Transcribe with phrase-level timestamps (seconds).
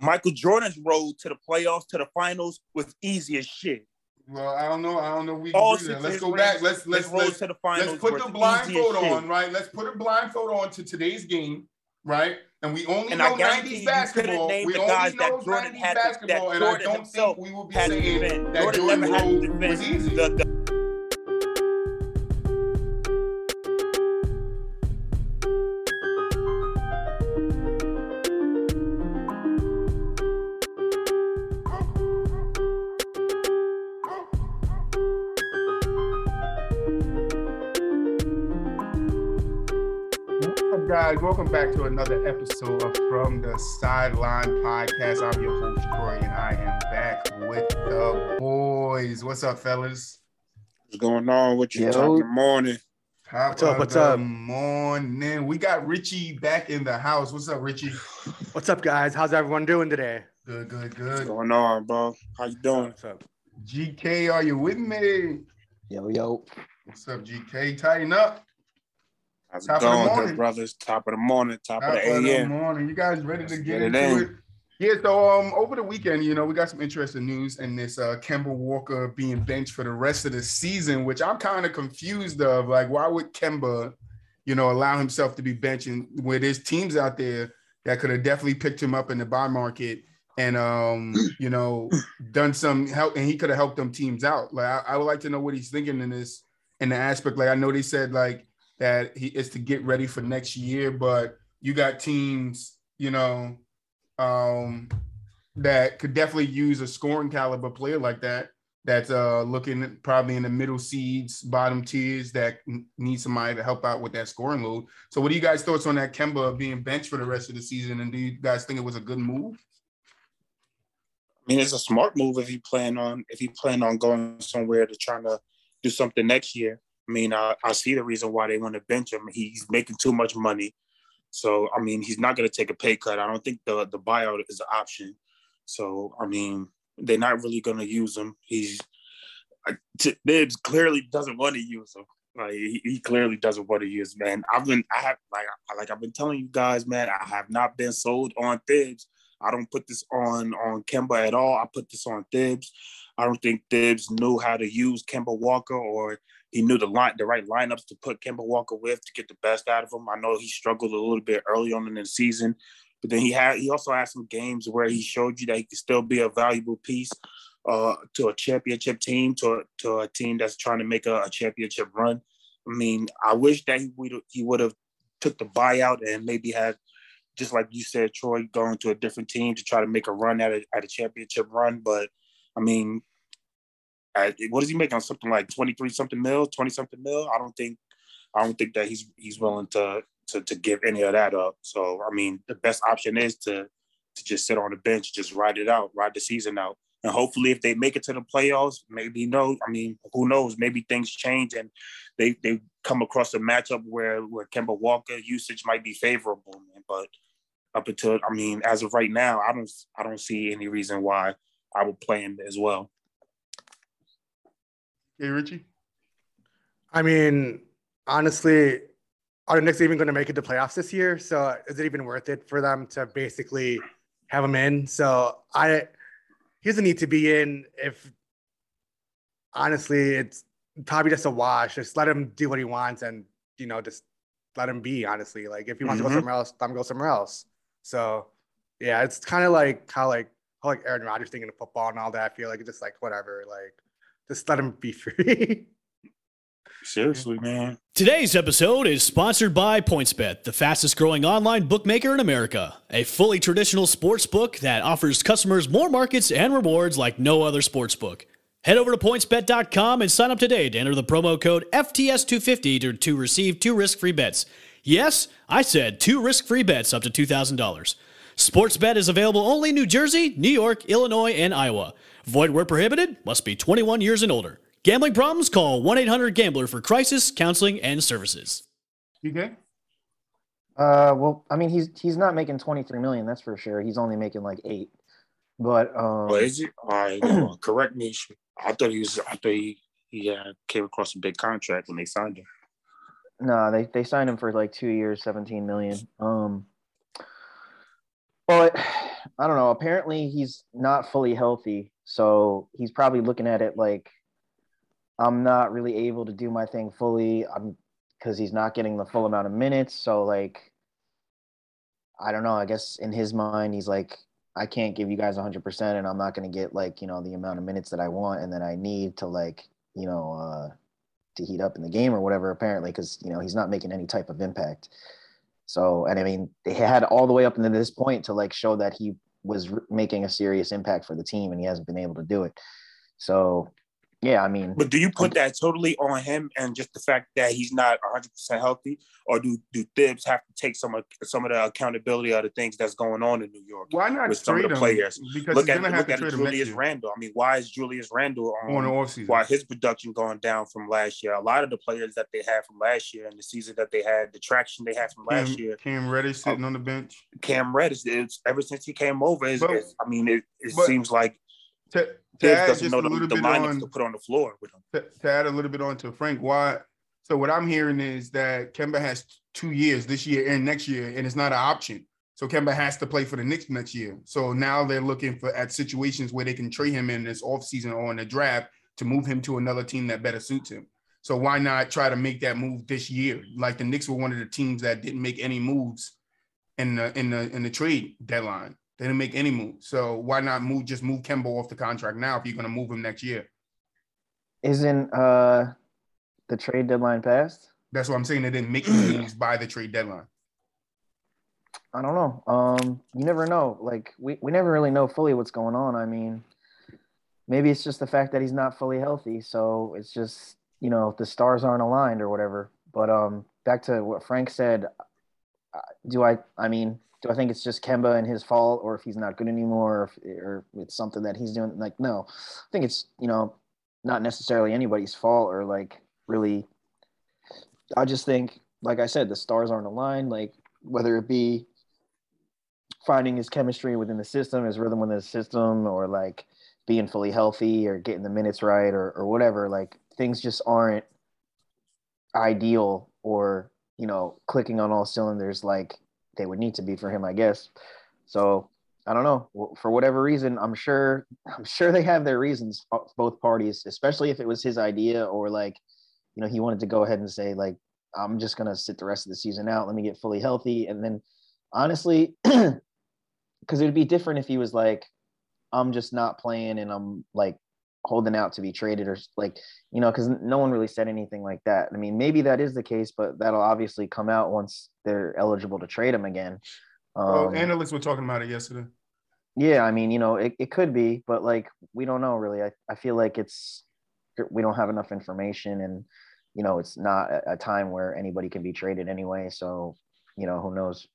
[0.00, 3.86] Michael Jordan's road to the playoffs, to the finals was easy as shit.
[4.28, 4.98] Well, I don't know.
[4.98, 5.34] I don't know.
[5.34, 6.62] We All let's go back.
[6.62, 9.50] Let's let's let's, to the finals let's put the blindfold on, right?
[9.50, 11.66] Let's put a blindfold on to today's game,
[12.04, 12.36] right?
[12.62, 14.48] And we only and know 90s basketball.
[14.48, 18.52] We only know that Jordan 90s basketball, and I don't think we will be saying
[18.52, 20.14] that Jordan, Jordan road was easy.
[20.14, 20.79] The, the,
[41.20, 41.22] guys?
[41.22, 45.22] Welcome back to another episode of From the Sideline Podcast.
[45.22, 49.24] I'm your host, Troy, and I am back with the boys.
[49.24, 50.18] What's up, fellas?
[50.86, 51.56] What's going on?
[51.58, 52.76] What you talking morning?
[53.28, 53.78] Top what's up?
[53.78, 54.18] What's up?
[54.18, 55.46] Morning.
[55.46, 57.32] We got Richie back in the house.
[57.32, 57.92] What's up, Richie?
[58.52, 59.14] What's up, guys?
[59.14, 60.24] How's everyone doing today?
[60.46, 61.06] Good, good, good.
[61.06, 62.14] What's going on, bro?
[62.36, 62.88] How you doing?
[62.88, 63.22] What's up?
[63.64, 65.40] GK, are you with me?
[65.88, 66.44] Yo, yo.
[66.86, 67.76] What's up, GK?
[67.76, 68.44] Tighten up.
[69.52, 70.74] How's top it going, good brothers?
[70.74, 72.48] Top of the morning, top, top of the AM.
[72.48, 72.88] morning.
[72.88, 74.22] You guys ready to get, get into it?
[74.22, 74.30] it?
[74.78, 77.98] Yeah, so um, over the weekend, you know, we got some interesting news in this
[77.98, 81.72] uh, Kemba Walker being benched for the rest of the season, which I'm kind of
[81.72, 82.68] confused of.
[82.68, 83.92] Like, why would Kemba,
[84.46, 87.52] you know, allow himself to be benching where there's teams out there
[87.84, 90.02] that could have definitely picked him up in the buy market
[90.38, 91.90] and um, you know,
[92.30, 94.54] done some help, and he could have helped them teams out.
[94.54, 96.44] Like, I, I would like to know what he's thinking in this
[96.78, 97.36] in the aspect.
[97.36, 98.46] Like, I know they said like
[98.80, 103.56] that he is to get ready for next year, but you got teams, you know,
[104.18, 104.88] um,
[105.56, 108.48] that could definitely use a scoring caliber player like that.
[108.86, 112.60] That's uh, looking probably in the middle seeds, bottom tiers that
[112.96, 114.86] need somebody to help out with that scoring load.
[115.10, 117.56] So, what do you guys' thoughts on that Kemba being benched for the rest of
[117.56, 118.00] the season?
[118.00, 119.62] And do you guys think it was a good move?
[121.46, 124.40] I mean, it's a smart move if you plan on if you plan on going
[124.40, 125.38] somewhere to try to
[125.82, 126.80] do something next year.
[127.10, 129.28] I mean, I, I see the reason why they want to bench him.
[129.32, 130.76] He's making too much money.
[131.30, 133.18] So, I mean, he's not going to take a pay cut.
[133.18, 135.16] I don't think the, the buyout is an option.
[135.64, 136.68] So, I mean,
[136.98, 138.36] they're not really going to use him.
[138.46, 138.80] He's,
[139.98, 142.04] Thibs clearly doesn't want to use him.
[142.36, 144.44] Like he, he, clearly doesn't want to use man.
[144.54, 147.08] I've been I have like like I've been telling you guys, man.
[147.08, 149.08] I have not been sold on Thibs.
[149.40, 151.56] I don't put this on on Kemba at all.
[151.56, 152.72] I put this on Thibs.
[153.18, 156.20] I don't think Thibs knew how to use Kemba Walker or
[156.50, 159.36] he knew the line, the right lineups to put Kemba Walker with to get the
[159.42, 160.08] best out of him.
[160.08, 162.56] I know he struggled a little bit early on in the season,
[163.00, 165.64] but then he had he also had some games where he showed you that he
[165.64, 167.10] could still be a valuable piece
[167.68, 171.30] uh, to a championship team, to to a team that's trying to make a, a
[171.30, 172.20] championship run.
[172.68, 174.74] I mean, I wish that he would he would have
[175.20, 176.76] took the buyout and maybe had
[177.36, 180.12] just like you said, Troy, going to a different team to try to make a
[180.12, 181.80] run at a, at a championship run.
[181.82, 182.10] But
[182.56, 183.02] I mean,
[184.50, 184.94] what is he making?
[184.94, 187.28] On something like 23 something mil 20 something mil?
[187.34, 187.78] I don't think
[188.34, 191.56] i don't think that he's he's willing to to, to give any of that up.
[191.62, 193.66] So i mean the best option is to
[194.16, 196.76] to just sit on the bench just ride it out ride the season out.
[197.02, 200.56] And hopefully if they make it to the playoffs maybe no i mean who knows?
[200.58, 201.70] Maybe things change and
[202.18, 206.84] they they come across a matchup where where Kemba Walker usage might be favorable man.
[206.88, 207.08] but
[207.74, 211.02] up until I mean as of right now I don't I don't see any reason
[211.02, 211.34] why
[211.74, 212.90] I would play him as well
[215.20, 215.66] Hey, Richie.
[216.94, 217.60] I mean,
[218.06, 218.80] honestly,
[219.46, 221.18] are the Knicks even going to make it to playoffs this year?
[221.18, 223.80] So is it even worth it for them to basically
[224.28, 224.86] have him in?
[224.86, 225.88] So I,
[226.62, 227.66] he doesn't need to be in.
[227.76, 228.10] If
[229.52, 230.44] honestly, it's
[230.86, 231.74] probably just a wash.
[231.74, 233.24] Just let him do what he wants, and
[233.58, 234.04] you know, just
[234.56, 235.04] let him be.
[235.04, 236.08] Honestly, like if he wants mm-hmm.
[236.08, 236.18] to go mm-hmm.
[236.20, 237.44] somewhere else, let him go somewhere else.
[237.82, 238.28] So
[238.80, 240.30] yeah, it's kind of like how like
[240.62, 242.32] how like Aaron Rodgers thinking of football and all that.
[242.32, 243.44] I feel like it's just like whatever.
[243.46, 243.74] Like
[244.30, 245.66] just let him be free.
[246.84, 247.78] Seriously, man.
[247.94, 252.76] Today's episode is sponsored by PointsBet, the fastest growing online bookmaker in America.
[252.90, 257.60] A fully traditional sports book that offers customers more markets and rewards like no other
[257.60, 258.24] sports book.
[258.62, 262.92] Head over to pointsbet.com and sign up today to enter the promo code FTS250 to,
[262.92, 264.46] to receive two risk free bets.
[264.82, 267.94] Yes, I said two risk free bets up to $2,000.
[268.36, 271.92] PointsBet is available only in New Jersey, New York, Illinois, and Iowa.
[272.30, 274.60] Void where prohibited, must be 21 years and older.
[274.84, 275.48] Gambling problems?
[275.48, 278.62] Call 1 800 Gambler for crisis, counseling, and services.
[279.20, 279.56] You good?
[280.76, 283.80] Uh, well, I mean, he's he's not making 23 million, that's for sure.
[283.80, 284.90] He's only making like eight.
[285.58, 286.68] But um, oh, is he?
[286.82, 287.20] All right,
[287.60, 288.14] correct me.
[288.64, 289.18] I thought he was.
[289.18, 289.78] I thought he
[290.10, 292.46] he uh, came across a big contract when they signed him.
[293.40, 295.98] No, they they signed him for like two years, 17 million.
[296.20, 296.66] Um,
[298.46, 298.78] but
[299.38, 299.70] I don't know.
[299.70, 304.10] Apparently, he's not fully healthy, so he's probably looking at it like
[305.18, 307.46] I'm not really able to do my thing fully.
[307.46, 307.76] I'm
[308.18, 309.94] because he's not getting the full amount of minutes.
[309.94, 310.72] So like,
[312.20, 312.54] I don't know.
[312.54, 314.18] I guess in his mind, he's like,
[314.56, 317.22] I can't give you guys 100%, and I'm not going to get like you know
[317.22, 320.32] the amount of minutes that I want and that I need to like you know
[320.32, 320.74] uh,
[321.36, 322.50] to heat up in the game or whatever.
[322.50, 324.88] Apparently, because you know he's not making any type of impact.
[325.70, 328.52] So, and I mean, they had all the way up into this point to like
[328.52, 329.14] show that he
[329.44, 332.42] was making a serious impact for the team, and he hasn't been able to do
[332.42, 332.58] it.
[333.18, 333.70] So,
[334.22, 337.28] yeah, I mean, but do you put that totally on him and just the fact
[337.36, 341.04] that he's not 100 percent healthy, or do do Thibs have to take some of
[341.22, 343.88] some of the accountability of the things that's going on in New York?
[343.92, 345.18] Why not with some of the players?
[345.32, 347.12] Because look at look at Julius Randle.
[347.16, 349.28] I mean, why is Julius Randle on, on the offseason?
[349.28, 351.32] Why his production going down from last year?
[351.32, 353.90] A lot of the players that they had from last year and the season that
[353.90, 355.76] they had, the traction they had from last Cam, year.
[355.76, 357.26] Cam Reddish sitting um, on the bench.
[357.40, 360.72] Cam Reddish, it's, ever since he came over, it's, but, it's, I mean, it, it
[360.72, 361.40] seems like
[361.92, 362.06] to,
[362.40, 364.72] to add just know a little the, bit on, to put on the floor with
[364.72, 364.80] him.
[364.94, 366.78] To, to add a little bit on to Frank, why?
[367.24, 371.08] So what I'm hearing is that Kemba has two years this year and next year,
[371.16, 372.06] and it's not an option.
[372.34, 374.18] So Kemba has to play for the Knicks next year.
[374.24, 377.94] So now they're looking for at situations where they can trade him in this offseason
[377.94, 380.86] or in the draft to move him to another team that better suits him.
[381.22, 383.42] So why not try to make that move this year?
[383.56, 386.16] Like the Knicks were one of the teams that didn't make any moves
[386.78, 388.76] in the in the in the trade deadline.
[389.00, 389.76] They didn't make any move.
[389.78, 392.68] So why not move just move Kemba off the contract now if you're going to
[392.68, 393.48] move him next year?
[394.62, 395.72] Isn't uh
[396.50, 397.72] the trade deadline passed?
[397.92, 398.42] That's what I'm saying.
[398.42, 400.26] They didn't make any moves by the trade deadline.
[401.94, 402.42] I don't know.
[402.46, 403.78] Um, you never know.
[403.80, 405.96] Like we, we never really know fully what's going on.
[405.96, 406.44] I mean,
[407.48, 409.40] maybe it's just the fact that he's not fully healthy.
[409.40, 412.70] So it's just, you know, the stars aren't aligned or whatever.
[412.92, 414.84] But um back to what Frank said,
[415.72, 418.94] uh, do I I mean, do I think it's just Kemba and his fault, or
[418.94, 421.78] if he's not good anymore, or, if, or it's something that he's doing?
[421.78, 423.54] Like, no, I think it's you know
[424.04, 426.66] not necessarily anybody's fault, or like really.
[427.96, 430.30] I just think, like I said, the stars aren't aligned.
[430.30, 431.66] Like whether it be
[433.04, 436.46] finding his chemistry within the system, his rhythm within the system, or like
[436.86, 439.68] being fully healthy, or getting the minutes right, or or whatever.
[439.68, 441.04] Like things just aren't
[442.34, 445.62] ideal, or you know, clicking on all cylinders.
[445.62, 445.98] Like
[446.36, 447.70] they would need to be for him, I guess.
[448.26, 448.68] So
[449.06, 449.48] I don't know.
[449.80, 454.30] For whatever reason, I'm sure I'm sure they have their reasons, uh, both parties, especially
[454.30, 455.76] if it was his idea or like,
[456.34, 457.76] you know, he wanted to go ahead and say like,
[458.16, 459.86] I'm just gonna sit the rest of the season out.
[459.86, 461.22] Let me get fully healthy, and then
[461.72, 465.04] honestly, because it'd be different if he was like,
[465.72, 467.56] I'm just not playing and I'm like
[468.04, 469.56] holding out to be traded or like
[469.92, 471.88] you know because no one really said anything like that.
[471.92, 475.78] I mean maybe that is the case but that'll obviously come out once they're eligible
[475.80, 476.60] to trade him again.
[477.16, 478.86] Um, oh analysts were talking about it yesterday.
[479.56, 482.62] Yeah i mean you know it, it could be but like we don't know really.
[482.62, 483.84] I, I feel like it's
[484.50, 486.04] we don't have enough information and
[486.54, 489.48] you know it's not a time where anybody can be traded anyway.
[489.50, 489.96] So
[490.36, 491.06] you know who knows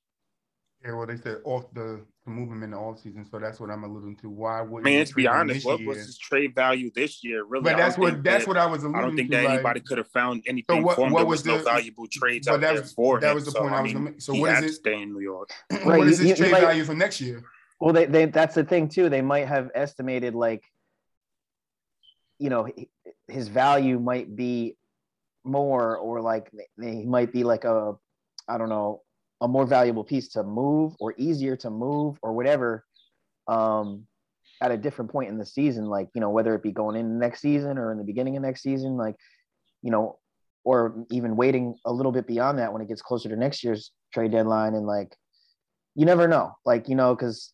[0.86, 3.58] yeah, well, they said off the to move him in the off season, so that's
[3.60, 4.28] what I'm alluding to.
[4.28, 4.82] Why would?
[4.82, 5.88] I mean, to be honest, what year?
[5.88, 7.44] was his trade value this year?
[7.44, 8.82] Really, but that's what that's that, what I was.
[8.82, 8.98] Alluding to.
[8.98, 11.12] I don't think to, that like, anybody could have found anything so what, for him.
[11.12, 13.34] What there was, was the, no valuable trades out there for that him.
[13.34, 13.92] was the point so, I was.
[13.92, 14.74] Gonna, so what is it?
[14.74, 15.50] Stay in New York.
[15.70, 17.42] Right, what is his trade might, value for next year?
[17.80, 19.08] Well, they, they that's the thing too.
[19.08, 20.64] They might have estimated like,
[22.38, 22.68] you know,
[23.28, 24.76] his value might be
[25.44, 26.50] more, or like
[26.80, 27.94] he might be like a,
[28.48, 29.02] I don't know,
[29.40, 32.84] a more valuable piece to move or easier to move or whatever
[33.48, 34.06] um,
[34.62, 37.18] at a different point in the season, like, you know, whether it be going in
[37.18, 39.16] next season or in the beginning of next season, like,
[39.82, 40.18] you know,
[40.64, 43.92] or even waiting a little bit beyond that when it gets closer to next year's
[44.12, 44.74] trade deadline.
[44.74, 45.14] And like,
[45.94, 47.52] you never know, like, you know, because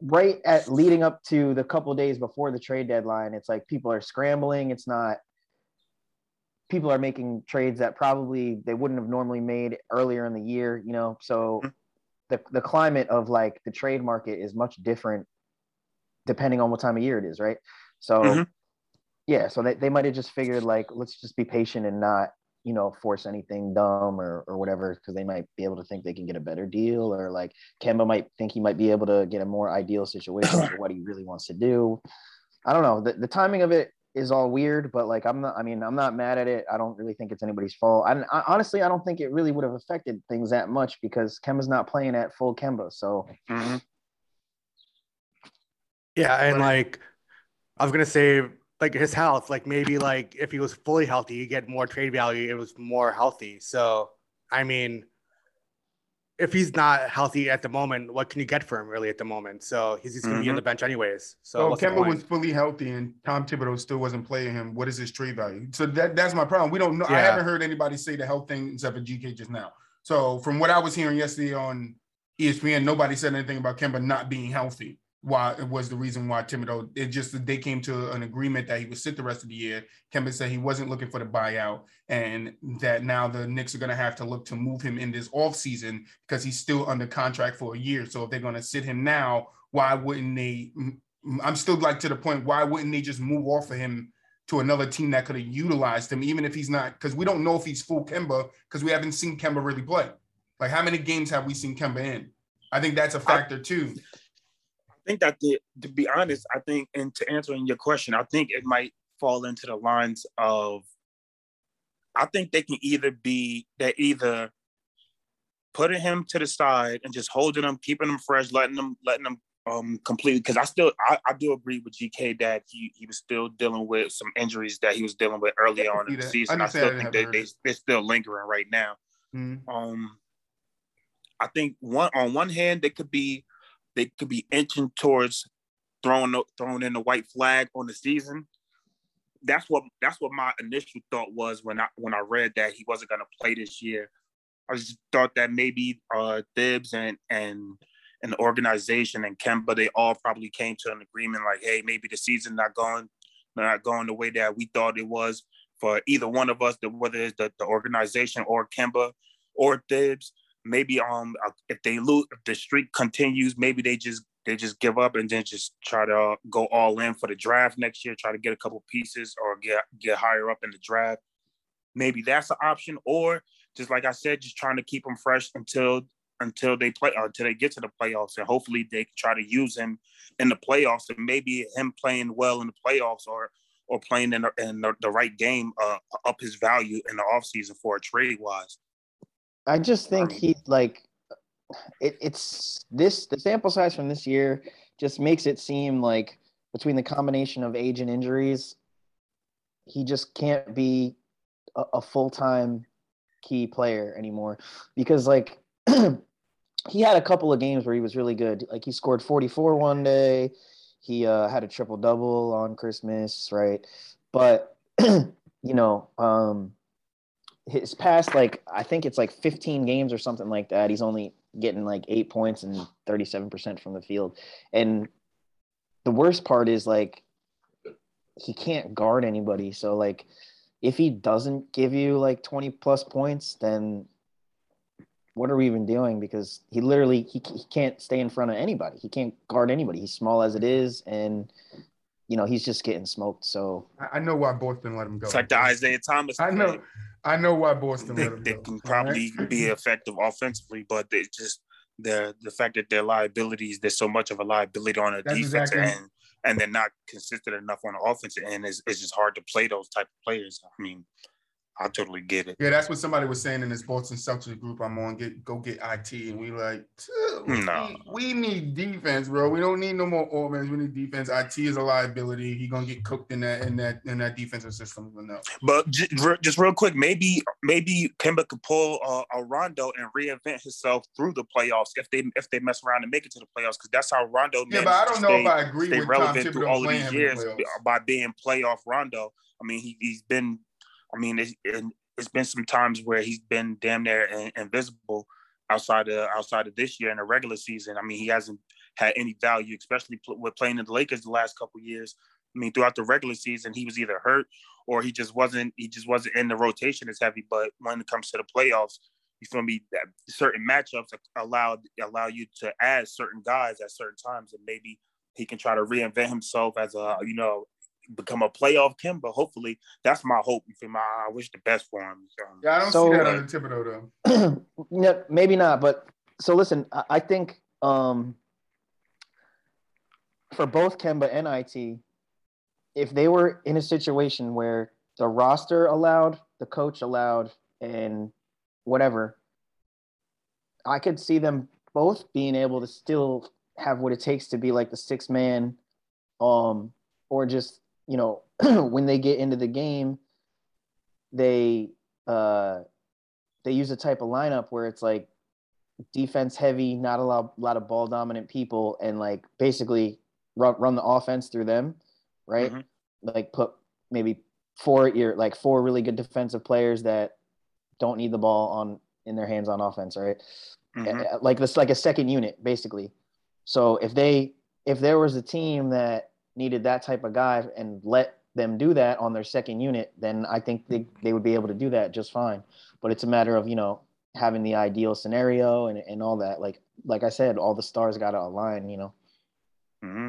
[0.00, 3.92] right at leading up to the couple days before the trade deadline, it's like people
[3.92, 4.70] are scrambling.
[4.70, 5.18] It's not,
[6.72, 10.82] people are making trades that probably they wouldn't have normally made earlier in the year,
[10.84, 11.18] you know.
[11.20, 11.68] So mm-hmm.
[12.30, 15.26] the the climate of like the trade market is much different
[16.24, 17.58] depending on what time of year it is, right?
[18.00, 18.42] So mm-hmm.
[19.26, 22.30] yeah, so they, they might have just figured like let's just be patient and not,
[22.64, 26.04] you know, force anything dumb or or whatever, because they might be able to think
[26.04, 27.52] they can get a better deal, or like
[27.82, 30.90] Kemba might think he might be able to get a more ideal situation for what
[30.90, 32.00] he really wants to do.
[32.64, 33.02] I don't know.
[33.02, 35.54] The, the timing of it is all weird, but like I'm not.
[35.56, 36.64] I mean, I'm not mad at it.
[36.72, 38.06] I don't really think it's anybody's fault.
[38.06, 41.40] I, I honestly, I don't think it really would have affected things that much because
[41.44, 42.92] Kemba's not playing at full Kemba.
[42.92, 43.26] So.
[43.50, 43.76] Mm-hmm.
[46.14, 47.00] Yeah, and like
[47.78, 48.42] I was gonna say,
[48.82, 52.12] like his health, like maybe like if he was fully healthy, you get more trade
[52.12, 52.50] value.
[52.50, 53.60] It was more healthy.
[53.60, 54.10] So
[54.50, 55.04] I mean,
[56.42, 59.16] if he's not healthy at the moment, what can you get for him really at
[59.16, 59.62] the moment?
[59.62, 60.44] So he's, he's going to mm-hmm.
[60.44, 61.36] be on the bench anyways.
[61.42, 64.74] So, so Kemba was fully healthy and Tom Thibodeau still wasn't playing him.
[64.74, 65.68] What is his trade value?
[65.70, 66.72] So that, that's my problem.
[66.72, 67.06] We don't know.
[67.08, 67.16] Yeah.
[67.16, 69.72] I haven't heard anybody say the health thing except for GK just now.
[70.02, 71.94] So from what I was hearing yesterday on
[72.40, 76.42] ESPN, nobody said anything about Kemba not being healthy why it was the reason why
[76.42, 79.48] Thibodeau, it just they came to an agreement that he would sit the rest of
[79.48, 79.84] the year.
[80.12, 83.90] Kemba said he wasn't looking for the buyout and that now the Knicks are going
[83.90, 87.06] to have to look to move him in this off season because he's still under
[87.06, 88.04] contract for a year.
[88.04, 90.72] So if they're going to sit him now, why wouldn't they?
[91.42, 94.12] I'm still like to the point, why wouldn't they just move off of him
[94.48, 97.44] to another team that could have utilized him, even if he's not, because we don't
[97.44, 100.10] know if he's full Kemba because we haven't seen Kemba really play.
[100.58, 102.30] Like how many games have we seen Kemba in?
[102.72, 103.94] I think that's a factor too
[105.06, 108.50] think that the, to be honest, I think, and to answering your question, I think
[108.50, 110.82] it might fall into the lines of,
[112.14, 114.50] I think they can either be they either
[115.72, 119.24] putting him to the side and just holding him, keeping him fresh, letting them letting
[119.24, 119.40] them
[119.70, 123.16] um completely because I still I, I do agree with GK that he he was
[123.16, 126.60] still dealing with some injuries that he was dealing with early on in the season.
[126.60, 128.96] I, I still think they, they they're still lingering right now.
[129.34, 129.68] Mm-hmm.
[129.74, 130.18] Um
[131.40, 133.44] I think one on one hand they could be
[133.94, 135.48] they could be inching towards
[136.02, 138.46] throwing throwing in the white flag on the season.
[139.42, 142.84] That's what that's what my initial thought was when I when I read that he
[142.86, 144.10] wasn't going to play this year.
[144.70, 147.78] I just thought that maybe uh, Thibs and and
[148.22, 152.08] and the organization and Kemba they all probably came to an agreement like, hey, maybe
[152.10, 153.08] the season not going
[153.56, 155.42] not going the way that we thought it was
[155.78, 159.12] for either one of us, whether it's the, the organization or Kemba
[159.54, 160.32] or Thibs
[160.64, 164.80] maybe um uh, if they lose if the streak continues maybe they just they just
[164.80, 168.04] give up and then just try to uh, go all in for the draft next
[168.04, 171.20] year try to get a couple pieces or get get higher up in the draft.
[171.94, 173.42] Maybe that's an option or
[173.76, 176.02] just like i said just trying to keep them fresh until
[176.40, 179.34] until they play uh, until they get to the playoffs and hopefully they can try
[179.34, 179.98] to use him
[180.38, 183.50] in the playoffs and maybe him playing well in the playoffs or
[183.88, 187.24] or playing in the, in the, the right game uh, up his value in the
[187.34, 188.78] offseason for a trade wise
[189.66, 191.02] I just think he like
[192.00, 194.62] it, it's this the sample size from this year
[194.98, 196.38] just makes it seem like
[196.72, 198.76] between the combination of age and injuries,
[199.86, 201.16] he just can't be
[201.76, 202.84] a, a full time
[203.42, 204.58] key player anymore
[204.96, 205.58] because like
[206.88, 208.64] he had a couple of games where he was really good.
[208.70, 210.50] Like he scored 44 one day.
[211.00, 213.84] He uh, had a triple double on Christmas, right?
[214.32, 216.72] But you know, um,
[217.68, 220.90] his past like I think it's like 15 games or something like that.
[220.90, 224.36] He's only getting like eight points and 37% from the field.
[224.72, 225.08] And
[226.04, 227.22] the worst part is like
[228.40, 229.72] he can't guard anybody.
[229.72, 230.26] So like
[230.80, 234.06] if he doesn't give you like 20 plus points, then
[235.34, 236.20] what are we even doing?
[236.20, 238.98] Because he literally he, he can't stay in front of anybody.
[238.98, 240.00] He can't guard anybody.
[240.00, 241.50] He's small as it is, and
[242.28, 243.44] you know he's just getting smoked.
[243.44, 245.26] So I know why Boston let him go.
[245.26, 246.38] It's like the Isaiah Thomas.
[246.38, 246.82] I know.
[247.24, 248.16] I know why Boston.
[248.16, 249.48] They, they can probably right?
[249.48, 251.60] be effective offensively, but they just
[251.98, 255.70] the the fact that their liabilities, there's so much of a liability on the defense
[255.72, 255.80] exactly.
[255.80, 256.08] end,
[256.44, 258.66] and they're not consistent enough on the offensive end.
[258.66, 260.60] Is it's just hard to play those type of players.
[260.64, 261.04] I mean,
[261.80, 262.56] I totally get it.
[262.60, 265.16] Yeah, that's what somebody was saying in this Boston Celtics group I'm on.
[265.16, 266.84] Get go get it, and we like,
[267.46, 269.48] no, we, we, need defense, bro.
[269.48, 270.70] We don't need no more offense.
[270.70, 271.30] We need defense.
[271.30, 272.58] It is a liability.
[272.58, 275.12] He gonna get cooked in that in that in that defensive system.
[275.16, 275.40] No.
[275.62, 281.04] But just real quick, maybe maybe Kemba could pull uh, a Rondo and reinvent himself
[281.16, 283.78] through the playoffs if they if they mess around and make it to the playoffs
[283.78, 284.66] because that's how Rondo.
[284.70, 286.90] Yeah, but I don't know stay, if I agree with relevant Tom through all of
[286.90, 287.42] these years
[287.82, 289.32] by being playoff Rondo.
[289.60, 290.58] I mean, he, he's been
[291.14, 295.26] I mean, it's, it's been some times where he's been damn near invisible
[295.70, 297.96] outside of outside of this year in the regular season.
[297.96, 298.60] I mean, he hasn't
[298.96, 302.14] had any value, especially with playing in the Lakers the last couple years.
[302.54, 304.46] I mean, throughout the regular season, he was either hurt
[304.86, 307.44] or he just wasn't he just wasn't in the rotation as heavy.
[307.48, 308.98] But when it comes to the playoffs,
[309.40, 309.82] you feel me?
[309.92, 315.00] That certain matchups allow allow you to add certain guys at certain times, and maybe
[315.34, 317.64] he can try to reinvent himself as a you know
[318.14, 319.32] become a playoff Kemba.
[319.32, 320.64] Hopefully, that's my hope.
[320.78, 322.26] for My, I wish the best for him.
[322.28, 322.44] So.
[322.62, 324.62] Yeah, I don't so, see that on the Thibodeau though.
[324.90, 325.80] no, maybe not.
[325.80, 326.06] But
[326.40, 328.36] so listen, I, I think um,
[330.54, 331.98] for both Kemba and IT,
[332.94, 337.50] if they were in a situation where the roster allowed, the coach allowed,
[337.80, 338.32] and
[338.84, 339.36] whatever,
[340.84, 344.72] I could see them both being able to still have what it takes to be
[344.72, 345.76] like the six man
[346.40, 346.92] um
[347.30, 350.18] or just you know, when they get into the game,
[351.32, 351.90] they
[352.26, 352.80] uh,
[353.64, 355.28] they use a type of lineup where it's like
[356.12, 360.18] defense heavy, not a lot, lot of ball dominant people, and like basically
[360.56, 361.94] run, run the offense through them,
[362.46, 362.70] right?
[362.70, 362.80] Mm-hmm.
[363.22, 363.72] Like put
[364.10, 364.38] maybe
[364.76, 367.36] four your like four really good defensive players that
[368.00, 370.42] don't need the ball on in their hands on offense, right?
[370.96, 371.36] Mm-hmm.
[371.40, 373.12] Like this, like a second unit, basically.
[373.64, 374.52] So if they
[374.84, 378.92] if there was a team that needed that type of guy and let them do
[378.94, 381.90] that on their second unit, then I think they, they would be able to do
[381.90, 382.62] that just fine.
[383.00, 384.00] But it's a matter of, you know,
[384.34, 386.60] having the ideal scenario and, and all that.
[386.60, 389.14] Like like I said, all the stars gotta align, you know.
[390.04, 390.28] Mm-hmm.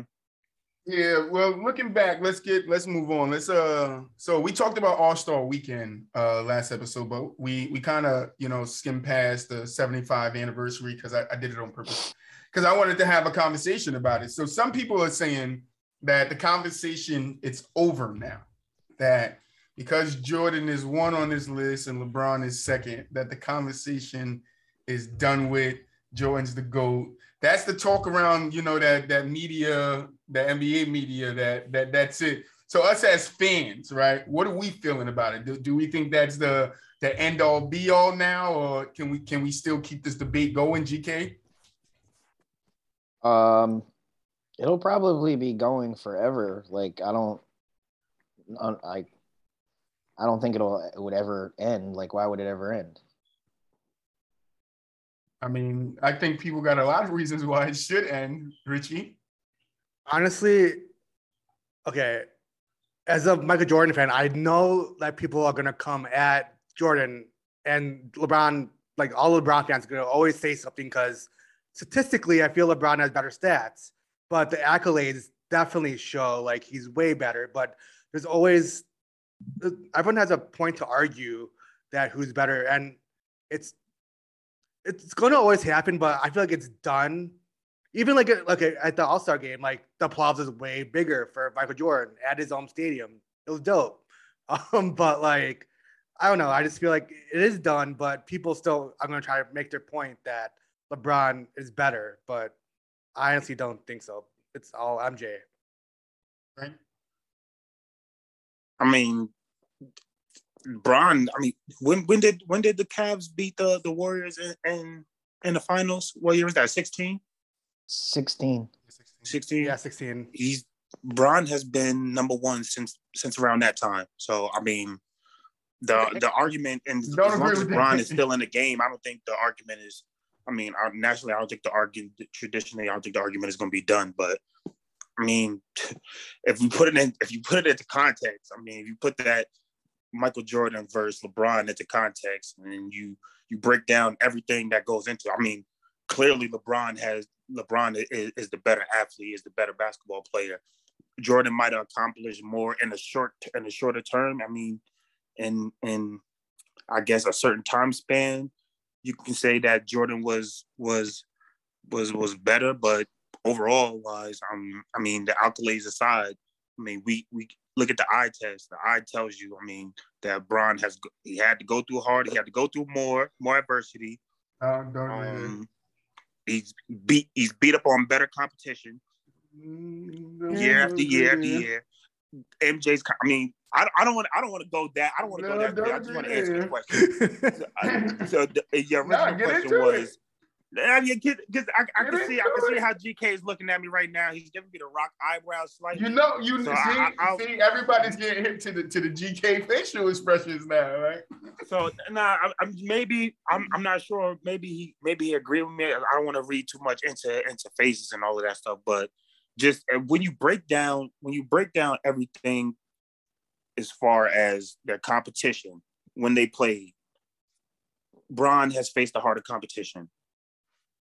[0.86, 3.32] Yeah, well, looking back, let's get let's move on.
[3.32, 8.06] Let's uh so we talked about All-Star weekend uh last episode, but we we kind
[8.06, 12.14] of you know skimmed past the 75 anniversary because I, I did it on purpose
[12.52, 14.32] because I wanted to have a conversation about it.
[14.32, 15.64] So some people are saying
[16.04, 18.42] that the conversation it's over now.
[19.00, 19.40] That
[19.76, 24.42] because Jordan is one on this list and LeBron is second, that the conversation
[24.88, 25.78] is done with.
[26.14, 27.08] Jordan's the GOAT.
[27.42, 32.22] That's the talk around, you know, that that media, the NBA media, that that that's
[32.22, 32.44] it.
[32.68, 34.28] So us as fans, right?
[34.28, 35.46] What are we feeling about it?
[35.46, 39.20] Do, do we think that's the the end all be all now, or can we
[39.20, 41.36] can we still keep this debate going, GK?
[43.24, 43.84] Um,
[44.60, 46.64] it'll probably be going forever.
[46.70, 47.42] Like I don't,
[48.62, 49.06] I,
[50.18, 51.96] I don't think it'll it would ever end.
[51.96, 53.00] Like why would it ever end?
[55.42, 59.18] I mean, I think people got a lot of reasons why it should end, Richie.
[60.10, 60.74] Honestly,
[61.86, 62.24] okay.
[63.06, 67.26] As a Michael Jordan fan, I know that people are gonna come at Jordan
[67.66, 71.28] and LeBron, like all LeBron fans, are gonna always say something because
[71.74, 73.92] statistically, I feel LeBron has better stats
[74.34, 77.52] but the accolades definitely show like he's way better.
[77.54, 77.76] But
[78.12, 78.84] there's always
[79.96, 81.52] everyone has a point to argue
[81.92, 82.96] that who's better, and
[83.52, 83.76] it's
[84.86, 86.00] it's going to always happen.
[86.00, 87.30] But I feel like it's done.
[87.94, 91.54] Even like like at the All Star game, like the applause is way bigger for
[91.56, 93.22] Michael Jordan at his home stadium.
[93.46, 94.02] It was dope.
[94.74, 95.68] Um, but like
[96.20, 96.50] I don't know.
[96.50, 99.70] I just feel like it is done, but people still I'm gonna try to make
[99.70, 100.54] their point that
[100.92, 102.56] LeBron is better, but
[103.16, 104.26] I honestly don't think so.
[104.56, 105.38] It's all MJ.
[106.58, 106.74] Right.
[108.80, 109.30] I mean,
[110.66, 111.28] Bron.
[111.36, 115.06] I mean, when when did when did the Cavs beat the the Warriors in in,
[115.44, 116.14] in the finals?
[116.16, 116.70] What year was that?
[116.70, 117.20] Sixteen.
[117.88, 118.70] Sixteen.
[119.24, 119.66] Sixteen.
[119.66, 120.28] Yeah, sixteen.
[120.34, 120.66] He's
[121.04, 124.06] Bron has been number one since since around that time.
[124.18, 125.00] So I mean,
[125.82, 128.88] the the argument and don't as long as Bron is still in the game, I
[128.88, 130.04] don't think the argument is
[130.48, 133.58] I mean, naturally, I don't think the argument traditionally, I don't think the argument is
[133.58, 134.14] going to be done.
[134.18, 134.40] But
[135.20, 135.62] I mean,
[136.44, 138.96] if you put it in, if you put it into context, I mean, if you
[139.00, 139.48] put that
[140.14, 143.18] Michael Jordan versus LeBron into context, and you
[143.50, 145.66] you break down everything that goes into, I mean,
[146.08, 150.62] clearly LeBron has LeBron is, is the better athlete, is the better basketball player.
[151.22, 154.42] Jordan might have accomplished more in a short in a shorter term.
[154.46, 154.80] I mean,
[155.38, 156.20] in in
[156.90, 158.52] I guess a certain time span
[159.04, 161.24] you can say that Jordan was was
[161.92, 163.08] was was better, but
[163.46, 166.36] overall wise, um, I mean the accolades aside,
[166.80, 168.70] I mean we we look at the eye test.
[168.70, 172.30] The eye tells you, I mean that Bron has he had to go through hard.
[172.30, 174.20] He had to go through more more adversity.
[174.62, 175.68] Uh, um,
[176.46, 176.74] he's
[177.06, 179.02] beat he's beat up on better competition
[179.58, 181.86] mm, year after year after year.
[182.62, 183.04] MJ's.
[183.08, 184.28] I mean, I, I don't want.
[184.36, 185.14] I don't want to go that.
[185.18, 185.94] I don't want to no, go that.
[185.94, 187.58] I just want to answer the question.
[187.58, 190.18] so, uh, so the, your original no, question was.
[190.76, 193.80] I mean, because I, I can see, I can see how GK is looking at
[193.80, 194.32] me right now.
[194.32, 196.04] He's giving me the rock eyebrows slightly.
[196.04, 199.68] You know, you so see, I, see, everybody's getting hit to the to the GK
[199.68, 201.22] facial expressions now, right?
[201.68, 204.38] So nah, I'm, maybe I'm I'm not sure.
[204.44, 205.86] Maybe he maybe he agreed with me.
[205.86, 208.80] I don't want to read too much into into phases and all of that stuff,
[208.84, 209.12] but
[209.58, 212.76] just when you break down when you break down everything
[213.78, 215.82] as far as their competition
[216.16, 216.94] when they played
[218.30, 220.10] Bron has faced a harder competition.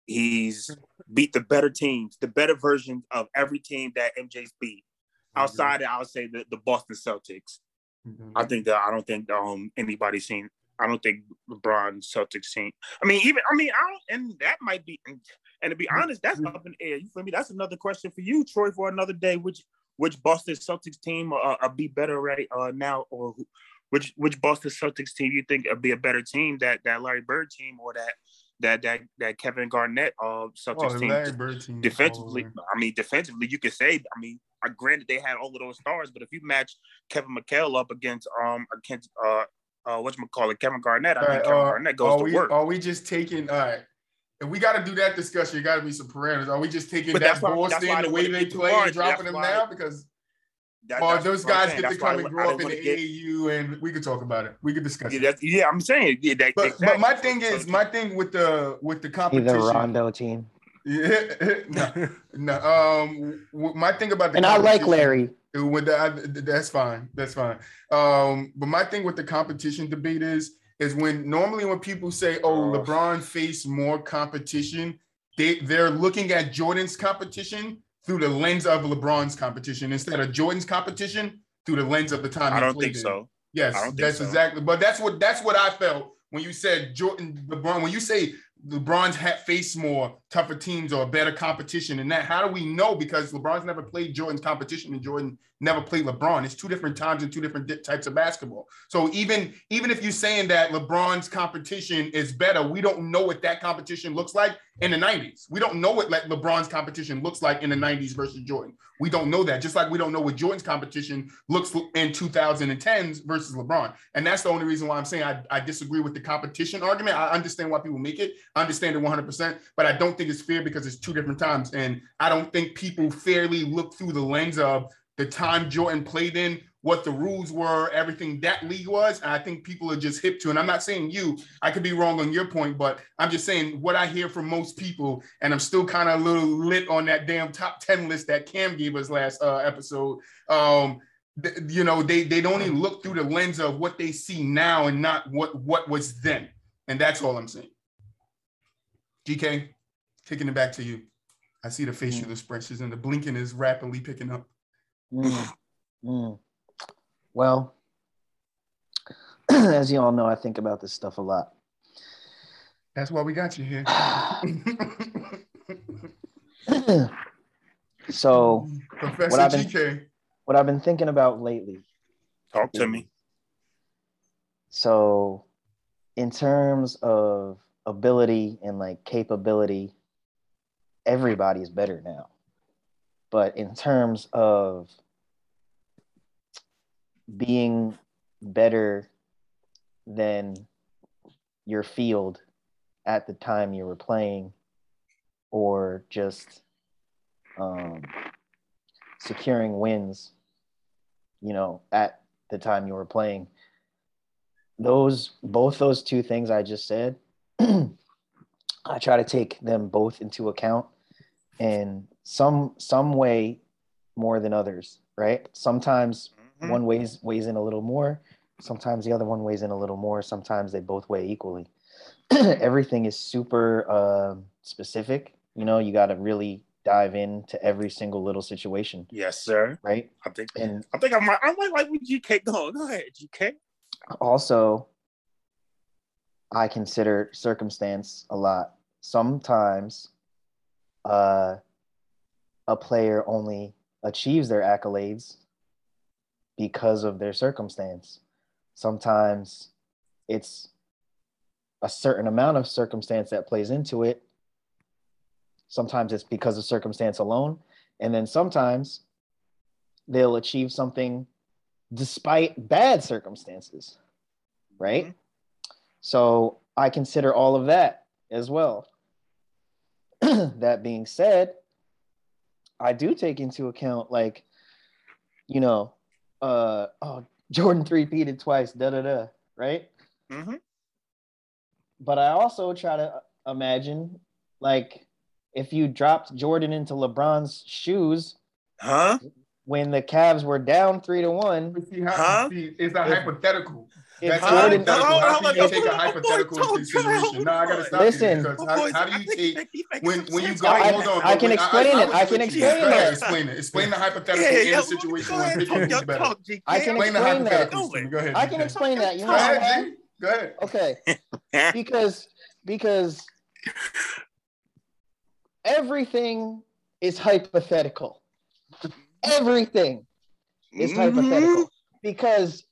[0.06, 0.70] He's
[1.12, 4.84] beat the better teams, the better versions of every team that MJ's beat.
[4.84, 5.42] Mm-hmm.
[5.42, 7.58] Outside, I would say the, the Boston Celtics.
[8.06, 8.30] Mm-hmm.
[8.36, 10.48] I think that I don't think um anybody's seen.
[10.78, 12.70] I don't think LeBron Celtics seen.
[13.02, 15.00] I mean, even I mean, I don't, and that might be.
[15.66, 16.96] And to be honest, that's up in the air.
[16.96, 17.32] You feel me?
[17.32, 19.36] That's another question for you, Troy, for another day.
[19.36, 19.64] Which
[19.96, 23.34] which Boston Celtics team uh, uh be better right uh, now, or
[23.90, 27.22] which which Boston Celtics team you think would be a better team that that Larry
[27.22, 28.12] Bird team or that
[28.60, 32.46] that that that Kevin Garnett uh Celtics oh, team, team defensively.
[32.72, 33.94] I mean, defensively, you could say.
[33.96, 36.76] I mean, I granted they had all of those stars, but if you match
[37.10, 39.42] Kevin McHale up against um against uh
[39.84, 40.00] uh
[40.32, 42.52] call it Kevin Garnett, I think Kevin uh, Garnett goes to we, work.
[42.52, 43.80] Are we just taking all right?
[44.40, 46.48] If we got to do that discussion, you got to be some parameters.
[46.48, 49.66] Are we just taking but that Boston the way they play and dropping them now
[49.66, 50.06] because?
[50.88, 52.96] That, or those guys get to come and grow up in the get...
[53.00, 54.54] AAU, and we could talk about it.
[54.62, 55.38] We could discuss yeah, it.
[55.42, 56.18] Yeah, I'm saying.
[56.20, 56.86] Yeah, that, but, exactly.
[56.86, 59.58] but my thing is, my thing with the with the competition.
[59.58, 60.46] The Rondo team.
[60.88, 61.24] Yeah,
[61.68, 62.60] no, no.
[62.60, 65.30] Um, my thing about the and I like Larry.
[65.52, 67.08] With that, that's fine.
[67.12, 67.58] That's fine.
[67.90, 72.38] Um, but my thing with the competition debate is is when normally when people say,
[72.42, 74.98] "Oh, LeBron faced more competition,"
[75.36, 80.64] they they're looking at Jordan's competition through the lens of LeBron's competition instead of Jordan's
[80.64, 82.52] competition through the lens of the time.
[82.52, 83.00] I don't think in.
[83.00, 83.28] so.
[83.52, 84.24] Yes, that's so.
[84.24, 84.60] exactly.
[84.60, 87.82] But that's what that's what I felt when you said Jordan LeBron.
[87.82, 88.34] When you say
[88.68, 92.24] LeBron's had faced more tougher teams or better competition than that.
[92.24, 92.94] How do we know?
[92.94, 96.44] Because LeBron's never played Jordan's competition and Jordan never played LeBron.
[96.44, 98.68] It's two different times and two different types of basketball.
[98.88, 103.42] So even even if you're saying that LeBron's competition is better, we don't know what
[103.42, 105.46] that competition looks like in the 90s.
[105.50, 108.76] We don't know what like LeBron's competition looks like in the 90s versus Jordan.
[108.98, 109.60] We don't know that.
[109.60, 113.94] Just like we don't know what Jordan's competition looks in 2010s versus LeBron.
[114.14, 117.16] And that's the only reason why I'm saying I, I disagree with the competition argument.
[117.16, 118.34] I understand why people make it.
[118.54, 121.72] I understand it 100%, but I don't think it's fair because it's two different times.
[121.72, 126.36] And I don't think people fairly look through the lens of the time Jordan played
[126.36, 129.20] in, what the rules were, everything that league was.
[129.22, 130.50] I think people are just hip to.
[130.50, 133.44] And I'm not saying you, I could be wrong on your point, but I'm just
[133.44, 135.22] saying what I hear from most people.
[135.40, 138.46] And I'm still kind of a little lit on that damn top 10 list that
[138.46, 140.20] Cam gave us last uh, episode.
[140.48, 141.00] Um,
[141.42, 144.42] th- you know, they they don't even look through the lens of what they see
[144.42, 146.48] now and not what what was then.
[146.88, 147.70] And that's all I'm saying.
[149.26, 149.70] GK,
[150.26, 151.02] kicking it back to you.
[151.64, 152.32] I see the facial mm.
[152.32, 154.48] expressions and the blinking is rapidly picking up.
[155.12, 155.52] Mm.
[156.04, 156.38] Mm.
[157.32, 157.74] Well,
[159.50, 161.52] as you all know, I think about this stuff a lot.
[162.94, 163.84] That's why we got you here.
[168.08, 170.06] so, Professor what I've, been, GK.
[170.44, 171.80] what I've been thinking about lately.
[172.52, 173.08] Talk to me.
[174.68, 175.44] So,
[176.16, 179.95] in terms of ability and like capability,
[181.06, 182.28] everybody's better now.
[183.30, 184.90] But in terms of
[187.34, 187.96] being
[188.42, 189.08] better
[190.06, 190.54] than
[191.64, 192.40] your field
[193.06, 194.52] at the time you were playing,
[195.50, 196.62] or just
[197.58, 198.02] um,
[199.20, 200.32] securing wins,
[201.40, 203.46] you know, at the time you were playing.
[204.78, 207.16] Those both those two things I just said,
[207.58, 210.86] I try to take them both into account
[211.58, 213.60] in some some way
[214.16, 215.48] more than others, right?
[215.52, 216.70] Sometimes mm-hmm.
[216.70, 218.20] one weighs weighs in a little more,
[218.60, 221.66] sometimes the other one weighs in a little more, sometimes they both weigh equally.
[222.30, 225.34] Everything is super uh, specific.
[225.54, 229.06] You know, you got to really dive into every single little situation.
[229.10, 229.78] Yes, sir.
[229.82, 230.10] Right.
[230.24, 230.50] I think.
[230.56, 231.38] And I think I might.
[231.42, 232.74] I might like with GK going.
[232.74, 233.54] Go ahead, GK.
[234.20, 234.86] Also,
[236.52, 238.74] I consider circumstance a lot.
[239.00, 240.08] Sometimes
[241.06, 241.56] uh,
[242.66, 245.36] a player only achieves their accolades
[246.58, 248.20] because of their circumstance.
[248.74, 249.70] Sometimes
[250.28, 250.68] it's
[251.82, 254.22] a certain amount of circumstance that plays into it.
[255.68, 257.58] Sometimes it's because of circumstance alone.
[258.00, 259.00] And then sometimes
[260.08, 261.26] they'll achieve something
[261.92, 263.98] despite bad circumstances,
[264.78, 265.04] right?
[265.04, 265.12] Mm-hmm.
[266.00, 268.88] So I consider all of that as well.
[270.20, 271.54] that being said,
[272.78, 274.44] I do take into account like,
[275.48, 275.94] you know,
[276.42, 279.26] uh oh Jordan three peated twice, da da da,
[279.56, 279.88] right?
[280.30, 280.56] Mm-hmm.
[282.00, 284.18] But I also try to imagine
[284.60, 285.06] like
[285.54, 288.36] if you dropped Jordan into LeBron's shoes,
[288.80, 289.18] huh?
[289.64, 292.48] When the Cavs were down three to one, see how, huh?
[292.50, 293.88] see, it's a hypothetical.
[294.20, 297.44] That's Jordan, how, how, how, you take a hypothetical consideration?
[297.44, 299.68] No, I gotta stop Listen, you because how, how do you take
[300.02, 300.68] when when you go?
[300.68, 302.08] I, hold on, I can explain it.
[302.08, 303.12] I can explain it.
[303.12, 303.58] Explain it.
[303.58, 306.34] Explain the hypothetical in the situation when picking who's better.
[306.66, 307.88] I can explain the hypothetical.
[307.88, 308.34] Go ahead.
[308.34, 309.18] I can explain that.
[309.18, 309.92] You know why?
[310.20, 310.54] Go ahead.
[310.62, 310.96] Okay.
[311.72, 312.28] Because
[312.64, 313.24] because
[315.64, 316.62] everything
[317.00, 318.22] is hypothetical.
[319.22, 320.06] Everything
[320.72, 321.00] is mm-hmm.
[321.00, 321.70] hypothetical
[322.02, 322.66] because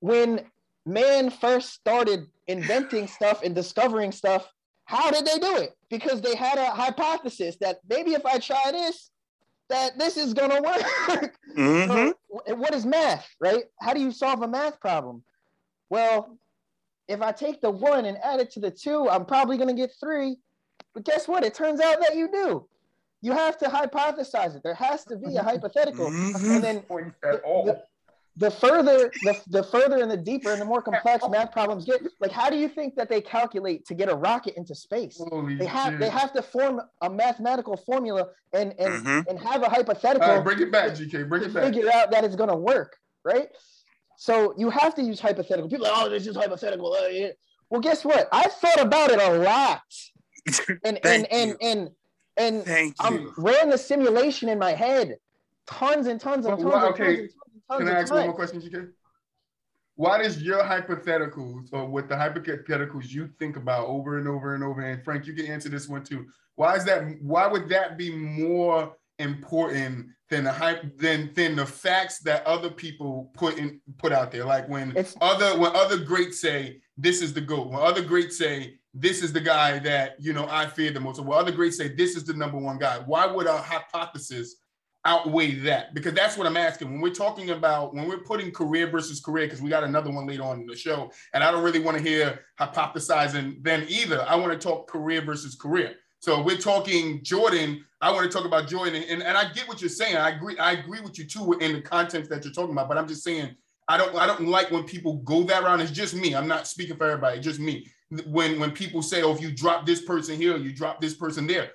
[0.00, 0.40] when
[0.84, 4.50] man first started inventing stuff and discovering stuff,
[4.84, 5.76] how did they do it?
[5.90, 9.10] Because they had a hypothesis that maybe if I try this,
[9.68, 11.36] that this is gonna work.
[11.56, 12.10] Mm-hmm.
[12.44, 13.64] so, what is math, right?
[13.80, 15.22] How do you solve a math problem?
[15.88, 16.36] Well,
[17.08, 19.90] if I take the one and add it to the two, I'm probably gonna get
[19.98, 20.36] three.
[20.92, 21.44] But guess what?
[21.44, 22.68] It turns out that you do.
[23.22, 24.62] You have to hypothesize it.
[24.62, 26.10] There has to be a hypothetical.
[26.10, 26.50] Mm-hmm.
[26.52, 27.82] And then the, the,
[28.38, 32.02] the further the, the further and the deeper and the more complex math problems get
[32.20, 35.20] like how do you think that they calculate to get a rocket into space?
[35.30, 36.00] Holy they have shit.
[36.00, 39.28] they have to form a mathematical formula and and mm-hmm.
[39.28, 41.64] and have a hypothetical right, bring it back gk bring it back.
[41.64, 43.48] figure out that it's going to work right?
[44.16, 45.68] So you have to use hypothetical.
[45.68, 46.94] People like, oh this is hypothetical.
[46.94, 47.28] Uh, yeah.
[47.68, 48.28] well guess what?
[48.32, 49.82] I thought about it a lot.
[50.84, 51.90] And and, and and
[52.36, 55.16] and and i ran the simulation in my head.
[55.66, 57.04] Tons and tons and tons, well, okay.
[57.04, 57.32] and tons, and tons
[57.70, 58.90] can I ask one more question, GK?
[59.96, 64.62] Why does your hypotheticals or what the hypotheticals you think about over and over and
[64.62, 64.82] over?
[64.82, 66.26] And Frank, you can answer this one too.
[66.54, 67.02] Why is that?
[67.22, 72.70] Why would that be more important than the hype than than the facts that other
[72.70, 74.44] people put in put out there?
[74.44, 78.36] Like when it's, other when other greats say this is the goat, when other greats
[78.36, 81.52] say this is the guy that you know I fear the most, or when other
[81.52, 82.98] greats say this is the number one guy.
[82.98, 84.56] Why would a hypothesis
[85.06, 85.94] outweigh that?
[85.94, 86.90] Because that's what I'm asking.
[86.90, 90.26] When we're talking about when we're putting career versus career, because we got another one
[90.26, 94.22] later on in the show, and I don't really want to hear hypothesizing then either.
[94.28, 95.94] I want to talk career versus career.
[96.18, 97.84] So we're talking Jordan.
[98.00, 100.16] I want to talk about Jordan, and, and I get what you're saying.
[100.16, 100.58] I agree.
[100.58, 102.88] I agree with you too in the context that you're talking about.
[102.88, 103.56] But I'm just saying
[103.88, 104.14] I don't.
[104.16, 105.80] I don't like when people go that route.
[105.80, 106.34] It's just me.
[106.34, 107.38] I'm not speaking for everybody.
[107.38, 107.86] It's just me.
[108.26, 111.46] When when people say, "Oh, if you drop this person here, you drop this person
[111.46, 111.70] there,"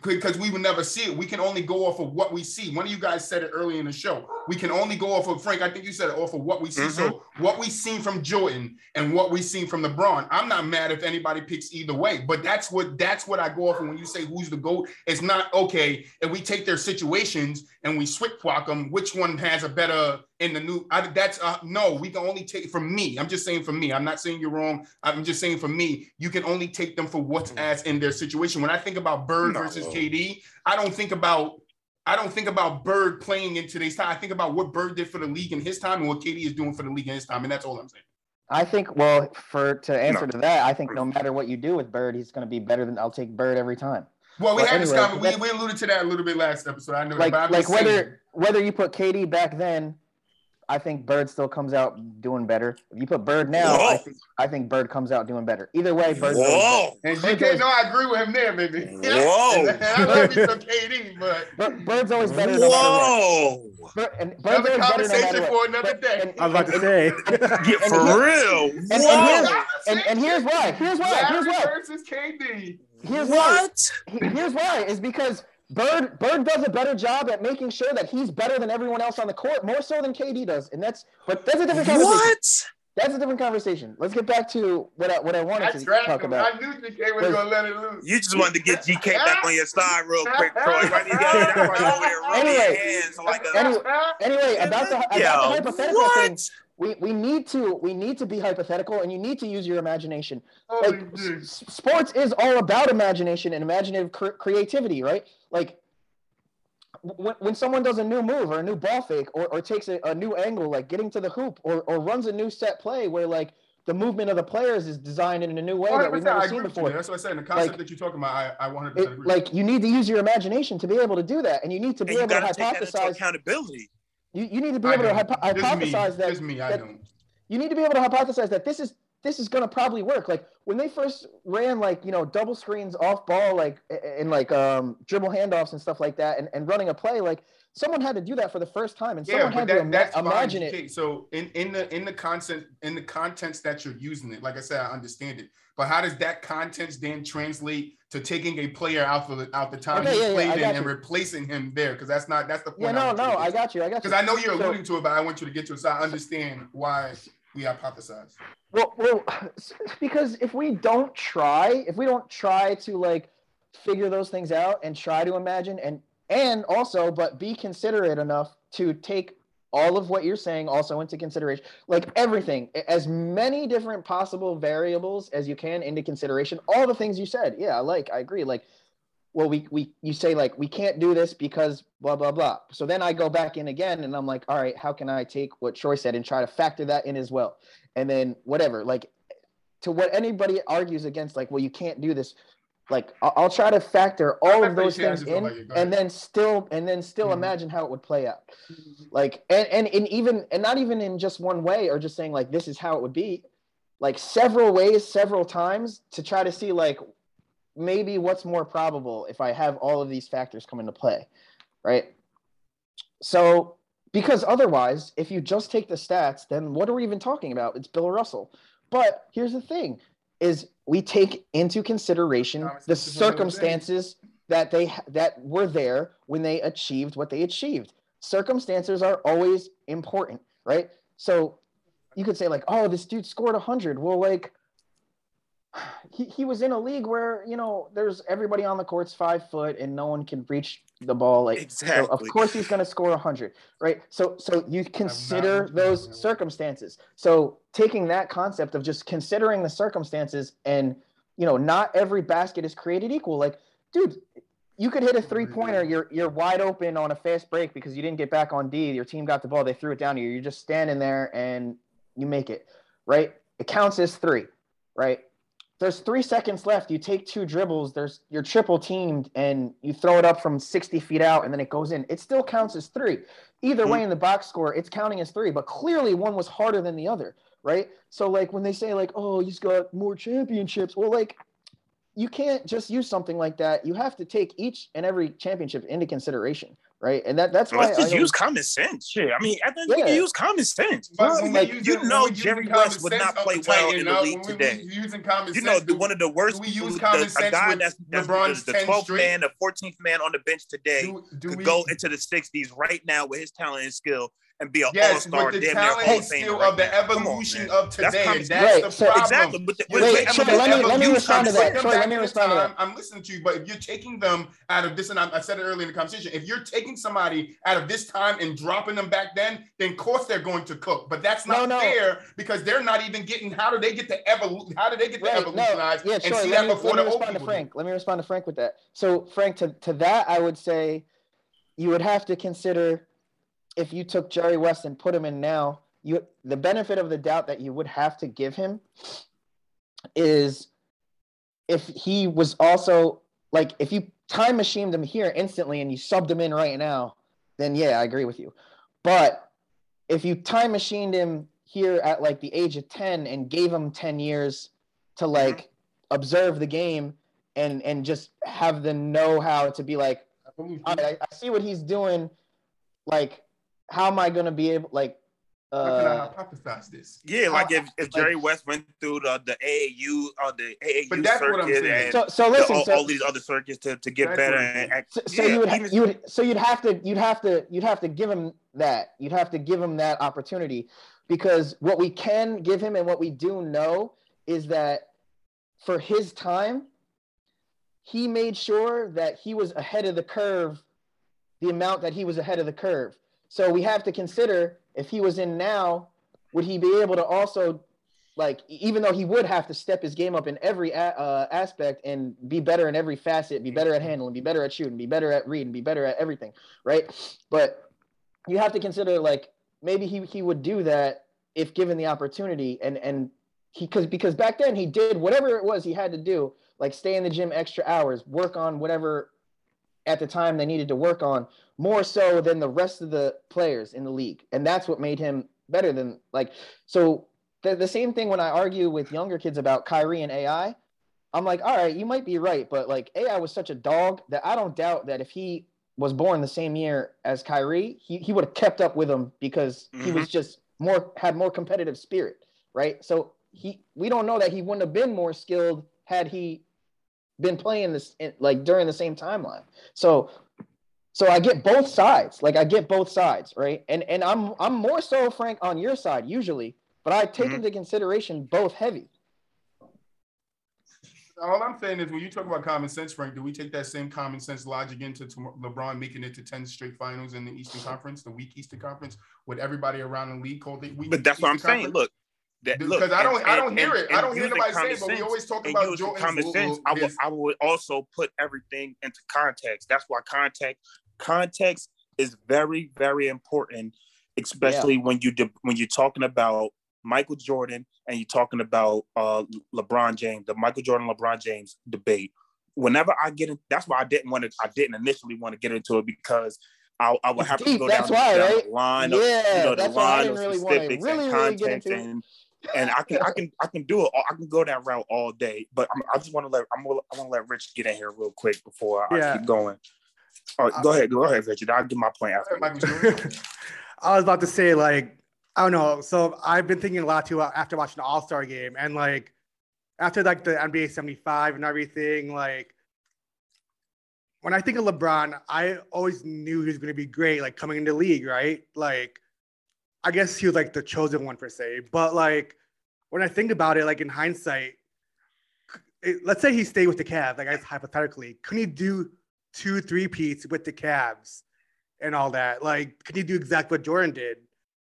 [0.00, 1.16] because we would never see it.
[1.16, 2.72] We can only go off of what we see.
[2.74, 4.28] One of you guys said it early in the show.
[4.46, 5.62] We can only go off of Frank.
[5.62, 6.82] I think you said it off of what we see.
[6.82, 6.90] Mm-hmm.
[6.90, 10.28] So what we seen from Jordan and what we seen from LeBron.
[10.30, 13.68] I'm not mad if anybody picks either way, but that's what that's what I go
[13.68, 14.88] off of when you say who's the goat.
[15.08, 18.32] It's not okay if we take their situations and we switch
[18.66, 18.92] them.
[18.92, 22.44] Which one has a better in the new I, that's uh, no we can only
[22.44, 25.40] take from me i'm just saying for me i'm not saying you're wrong i'm just
[25.40, 27.58] saying for me you can only take them for what's mm.
[27.58, 29.62] as in their situation when i think about bird no.
[29.62, 31.60] versus kd i don't think about
[32.06, 34.08] I don't think about Bird playing in today's time.
[34.08, 36.44] I think about what Bird did for the league in his time and what KD
[36.44, 38.04] is doing for the league in his time, and that's all I'm saying.
[38.50, 40.32] I think, well, for to answer no.
[40.32, 42.58] to that, I think no matter what you do with Bird, he's going to be
[42.58, 44.06] better than I'll take Bird every time.
[44.38, 45.40] Well, we but had anyway, this comment.
[45.40, 46.94] We, we alluded to that a little bit last episode.
[46.94, 48.14] I know, like, like whether saying.
[48.32, 49.94] whether you put KD back then
[50.68, 52.76] I think Bird still comes out doing better.
[52.90, 55.70] If you put Bird now, I think, I think Bird comes out doing better.
[55.74, 56.36] Either way, Bird.
[56.36, 56.96] Whoa!
[57.04, 58.86] And GK, no, I agree with him there, baby.
[58.86, 59.78] Whoa!
[59.80, 61.18] I love you some KD,
[61.56, 62.54] but Bird's always better.
[62.56, 63.70] Whoa!
[63.94, 66.20] Bird, and Bird's another conversation no for another day.
[66.22, 68.70] And, I'm about to say, get for real.
[68.70, 69.48] And, and, here's,
[69.86, 70.72] and, and here's why.
[70.72, 71.24] Here's why.
[71.28, 71.64] Here's why.
[71.64, 72.78] Versus KD.
[73.02, 73.92] Here's what?
[74.10, 74.28] Why.
[74.28, 74.84] Here's why.
[74.88, 75.44] Is because
[75.74, 79.18] Bird Bird does a better job at making sure that he's better than everyone else
[79.18, 82.14] on the court, more so than KD does, and that's but that's a different conversation.
[82.14, 82.64] What?
[82.96, 83.96] That's a different conversation.
[83.98, 86.32] Let's get back to what I, what I wanted I to talk him.
[86.32, 86.54] about.
[86.54, 88.04] I knew GK was gonna let it loose.
[88.06, 90.88] You just wanted to get GK back on your side real quick, Troy.
[90.88, 91.06] Right?
[91.06, 93.82] You got right anyway, hands like a, anyway,
[94.20, 96.28] anyway, about the, about Yo, the hypothetical what?
[96.28, 96.38] thing.
[96.76, 99.78] We, we need to we need to be hypothetical and you need to use your
[99.78, 100.42] imagination.
[100.68, 105.24] Oh, like sports is all about imagination and imaginative cre- creativity, right?
[105.52, 105.78] Like
[107.02, 109.88] when, when someone does a new move or a new ball fake or, or takes
[109.88, 112.80] a, a new angle, like getting to the hoop or, or runs a new set
[112.80, 113.50] play where like
[113.86, 116.62] the movement of the players is designed in a new way that we've never seen
[116.62, 116.90] before.
[116.90, 117.32] That's what I said.
[117.32, 119.26] In the concept like, that you're talking about, I, I 100% it, agree.
[119.26, 121.78] Like you need to use your imagination to be able to do that, and you
[121.78, 123.90] need to be able to hypothesize accountability.
[124.34, 126.28] You, you need to be able to hypo- hypothesize that.
[126.28, 127.00] This me, I that, don't.
[127.48, 130.02] You need to be able to hypothesize that this is this is going to probably
[130.02, 130.28] work.
[130.28, 133.80] Like when they first ran like, you know, double screens off ball, like
[134.18, 137.42] in like um, dribble handoffs and stuff like that and, and running a play, like
[137.72, 139.74] someone had to do that for the first time and yeah, someone had that,
[140.12, 140.90] to ima- imagine it.
[140.90, 144.58] So in, in the, in the content, in the contents that you're using it, like
[144.58, 148.68] I said, I understand it, but how does that contents then translate to taking a
[148.68, 151.46] player out for the, out the time okay, he yeah, played yeah, in and replacing
[151.46, 151.96] him there?
[151.96, 152.82] Cause that's not, that's the point.
[152.82, 153.82] Yeah, no, no, I got you.
[153.82, 154.10] I got you.
[154.10, 155.74] Cause I know you're alluding so, to it, but I want you to get to
[155.74, 155.80] it.
[155.80, 157.12] So I understand why
[157.56, 158.34] we hypothesize.
[158.70, 159.24] Well, well,
[160.00, 163.30] because if we don't try, if we don't try to like
[163.84, 166.00] figure those things out and try to imagine and
[166.30, 169.36] and also, but be considerate enough to take
[169.74, 175.28] all of what you're saying also into consideration, like everything, as many different possible variables
[175.30, 176.58] as you can into consideration.
[176.68, 178.44] All the things you said, yeah, I like, I agree.
[178.44, 178.64] Like,
[179.34, 182.58] well, we we you say like we can't do this because blah blah blah.
[182.70, 185.24] So then I go back in again and I'm like, all right, how can I
[185.24, 187.58] take what Troy said and try to factor that in as well?
[187.96, 189.10] and then whatever like
[189.80, 192.34] to what anybody argues against like well you can't do this
[192.90, 196.86] like i'll, try to factor all of those things in like and then still and
[196.86, 197.38] then still mm-hmm.
[197.38, 199.04] imagine how it would play out mm-hmm.
[199.10, 202.32] like and, and and even and not even in just one way or just saying
[202.32, 203.42] like this is how it would be
[204.00, 206.98] like several ways several times to try to see like
[207.76, 211.26] maybe what's more probable if I have all of these factors come into play,
[211.82, 212.14] right?
[213.22, 213.76] So
[214.12, 217.76] because otherwise, if you just take the stats, then what are we even talking about?
[217.76, 218.52] It's Bill Russell.
[218.90, 220.00] But here's the thing:
[220.44, 224.16] is we take into consideration the circumstances
[224.48, 227.94] that they that were there when they achieved what they achieved.
[228.20, 230.90] Circumstances are always important, right?
[231.16, 231.58] So
[232.14, 234.52] you could say like, "Oh, this dude scored 100." Well, like
[236.12, 239.48] he, he was in a league where you know there's everybody on the court's five
[239.48, 242.06] foot and no one can reach the ball like exactly.
[242.06, 244.02] So of course he's going to score 100 right?
[244.10, 246.98] So so you consider those circumstances.
[247.16, 250.96] So taking that concept of just considering the circumstances and
[251.36, 253.58] you know not every basket is created equal like
[253.92, 254.16] dude
[254.76, 257.96] you could hit a three pointer you're you're wide open on a fast break because
[257.96, 260.16] you didn't get back on D your team got the ball they threw it down
[260.16, 261.76] to you you're just standing there and
[262.16, 262.66] you make it
[263.06, 263.34] right?
[263.58, 264.46] It counts as 3
[264.96, 265.20] right
[265.84, 266.90] there's three seconds left.
[266.90, 267.92] You take two dribbles.
[267.92, 271.60] There's you're triple teamed, and you throw it up from 60 feet out, and then
[271.60, 272.06] it goes in.
[272.08, 273.18] It still counts as three.
[273.60, 273.92] Either mm-hmm.
[273.92, 275.50] way, in the box score, it's counting as three.
[275.50, 277.90] But clearly, one was harder than the other, right?
[278.08, 280.96] So like when they say like, oh, he's got more championships.
[280.96, 281.36] Well, like
[282.14, 283.84] you can't just use something like that.
[283.84, 287.22] You have to take each and every championship into consideration right?
[287.26, 289.08] And that that's why let's just use common sense.
[289.08, 289.96] Shit, I mean, I think yeah.
[289.96, 291.08] we can use common sense.
[291.08, 294.80] But like, you know, Jerry West would not play well in the league today.
[294.82, 296.60] using common you know, do, one of the worst.
[296.60, 299.50] we use common the, sense a guy that's, that's LeBron's the, the 12th man, the
[299.62, 303.02] 14th man on the bench today do, do could we, go into the 60s right
[303.06, 306.06] now with his talent and skill and be an yes, all-star, with the damn talent
[306.06, 308.10] near skill right of the evolution on, of today.
[308.12, 308.82] That's, that's right.
[308.82, 309.24] the so, problem.
[309.24, 309.64] Exactly.
[309.64, 311.80] With the, with Wait, Troy, let me, let me respond to that.
[311.80, 312.74] Troy, let me respond to that.
[312.78, 315.58] I'm listening to you, but if you're taking them out of this, and I, said
[315.58, 318.94] it earlier in the conversation, if you're taking somebody out of this time and dropping
[318.94, 321.10] them back then, then of course they're going to cook.
[321.10, 321.80] But that's not no, no.
[321.80, 323.50] fair because they're not even getting.
[323.50, 324.72] How do they get the evol?
[324.76, 326.12] How do they get the right, evolutionize no.
[326.12, 327.74] yeah, and see that me, before let me respond to Frank.
[327.74, 328.76] Let me respond to Frank with that.
[328.92, 331.06] So Frank, to to that, I would say
[331.76, 333.08] you would have to consider
[333.76, 337.18] if you took Jerry West and put him in now, you the benefit of the
[337.18, 338.80] doubt that you would have to give him
[340.14, 340.68] is
[341.66, 346.30] if he was also like if you time machined him here instantly and you subbed
[346.30, 347.14] him in right now,
[347.56, 348.52] then yeah, I agree with you.
[349.02, 349.50] But
[350.08, 353.90] if you time machined him here at like the age of 10 and gave him
[353.90, 354.70] 10 years
[355.16, 355.34] to mm-hmm.
[355.34, 355.70] like
[356.10, 357.14] observe the game
[357.56, 360.26] and and just have the know-how to be like
[360.86, 362.30] I, I see what he's doing
[363.06, 363.42] like
[363.90, 365.18] how am I going to be able like
[365.74, 367.18] uh, how can I hypothesize this?
[367.24, 370.76] Yeah, like if, if Jerry like, West went through the, the AAU or uh, the
[370.84, 372.04] AAU but that's circuit what I'm saying.
[372.04, 374.56] and so, so listen, the, so, all these other circuits to, to get better.
[374.56, 377.40] And, so, so yeah, you would even, you would so you'd have to you'd have
[377.40, 380.88] to you'd have to give him that you'd have to give him that opportunity
[381.26, 384.12] because what we can give him and what we do know
[384.46, 385.08] is that
[385.84, 386.84] for his time,
[388.04, 390.80] he made sure that he was ahead of the curve,
[391.60, 393.16] the amount that he was ahead of the curve
[393.54, 396.08] so we have to consider if he was in now,
[396.52, 397.80] would he be able to also,
[398.34, 401.46] like, even though he would have to step his game up in every a- uh,
[401.52, 404.96] aspect and be better in every facet, be better at handling, be better at shooting,
[404.96, 407.08] be better at reading, be better at everything, right?
[407.48, 407.88] But
[408.48, 409.50] you have to consider like
[409.84, 413.30] maybe he he would do that if given the opportunity and and
[413.70, 416.92] he because because back then he did whatever it was he had to do like
[416.92, 419.30] stay in the gym extra hours work on whatever
[420.06, 421.46] at the time they needed to work on
[421.78, 424.44] more so than the rest of the players in the league.
[424.52, 426.52] And that's what made him better than like
[426.86, 427.26] so
[427.62, 430.76] the, the same thing when I argue with younger kids about Kyrie and AI,
[431.32, 434.20] I'm like, all right, you might be right, but like AI was such a dog
[434.28, 438.18] that I don't doubt that if he was born the same year as Kyrie, he,
[438.18, 440.04] he would have kept up with him because mm-hmm.
[440.04, 440.30] he was mm-hmm.
[440.30, 442.36] just more had more competitive spirit,
[442.74, 443.04] right?
[443.04, 446.62] So he we don't know that he wouldn't have been more skilled had he
[447.40, 449.62] been playing this in, like during the same timeline.
[449.94, 450.30] So
[451.12, 452.42] so I get both sides.
[452.42, 453.84] Like I get both sides, right?
[453.88, 457.56] And and I'm I'm more so frank on your side usually, but I take mm-hmm.
[457.56, 459.08] into consideration both heavy.
[461.42, 463.86] All I'm saying is when you talk about common sense, Frank, do we take that
[463.86, 467.80] same common sense logic into LeBron making it to 10 straight finals in the Eastern
[467.80, 471.40] Conference, the weak Eastern Conference, with everybody around the league called the weak But that's
[471.40, 471.82] Eastern what I'm Conference?
[471.82, 471.92] saying.
[471.92, 472.12] Look,
[472.64, 474.06] that, because I don't, and, I don't hear and, it.
[474.08, 476.78] And I don't hear nobody say but we always talk about Jordan's common sense.
[476.86, 479.88] I would, I would also put everything into context.
[479.88, 480.82] That's why context,
[481.18, 483.94] context is very, very important,
[484.38, 485.02] especially yeah.
[485.02, 486.70] when you de- when you're talking about
[487.02, 489.44] Michael Jordan and you're talking about uh,
[489.74, 492.32] LeBron James, the Michael Jordan LeBron James debate.
[492.76, 494.50] Whenever I get in, that's why I didn't want to.
[494.62, 496.58] I didn't initially want to get into it because
[496.98, 497.74] I, I would it's have deep.
[497.74, 498.64] to go that's down, why, down right?
[498.64, 502.02] the line of yeah, you know, the line of really specifics really, and context really
[502.02, 502.24] and
[502.74, 504.10] and I can I can I can do it.
[504.14, 505.66] I can go that route all day.
[505.74, 507.94] But I'm, i just want to let I'm I want to let Rich get in
[507.94, 509.36] here real quick before I yeah.
[509.36, 509.76] keep going.
[510.58, 511.70] All right, go uh, ahead, go ahead, Richard.
[511.70, 512.58] I'll give my point after.
[514.02, 515.16] I was about to say like
[515.56, 516.00] I don't know.
[516.00, 518.94] So I've been thinking a lot too uh, after watching the All Star game and
[518.94, 519.32] like
[519.98, 522.74] after like the NBA 75 and everything, like
[524.44, 527.56] when I think of LeBron, I always knew he was going to be great, like
[527.56, 528.62] coming into the league, right?
[528.74, 529.18] Like,
[530.04, 531.80] I guess he was like the chosen one per se.
[531.90, 532.56] But like,
[533.10, 534.74] when I think about it, like in hindsight,
[536.02, 539.10] it, let's say he stayed with the Cavs, like I guess hypothetically, couldn't he do
[539.54, 541.42] two, three peats with the Cavs
[542.00, 542.62] and all that?
[542.62, 544.38] Like, could he do exactly what Jordan did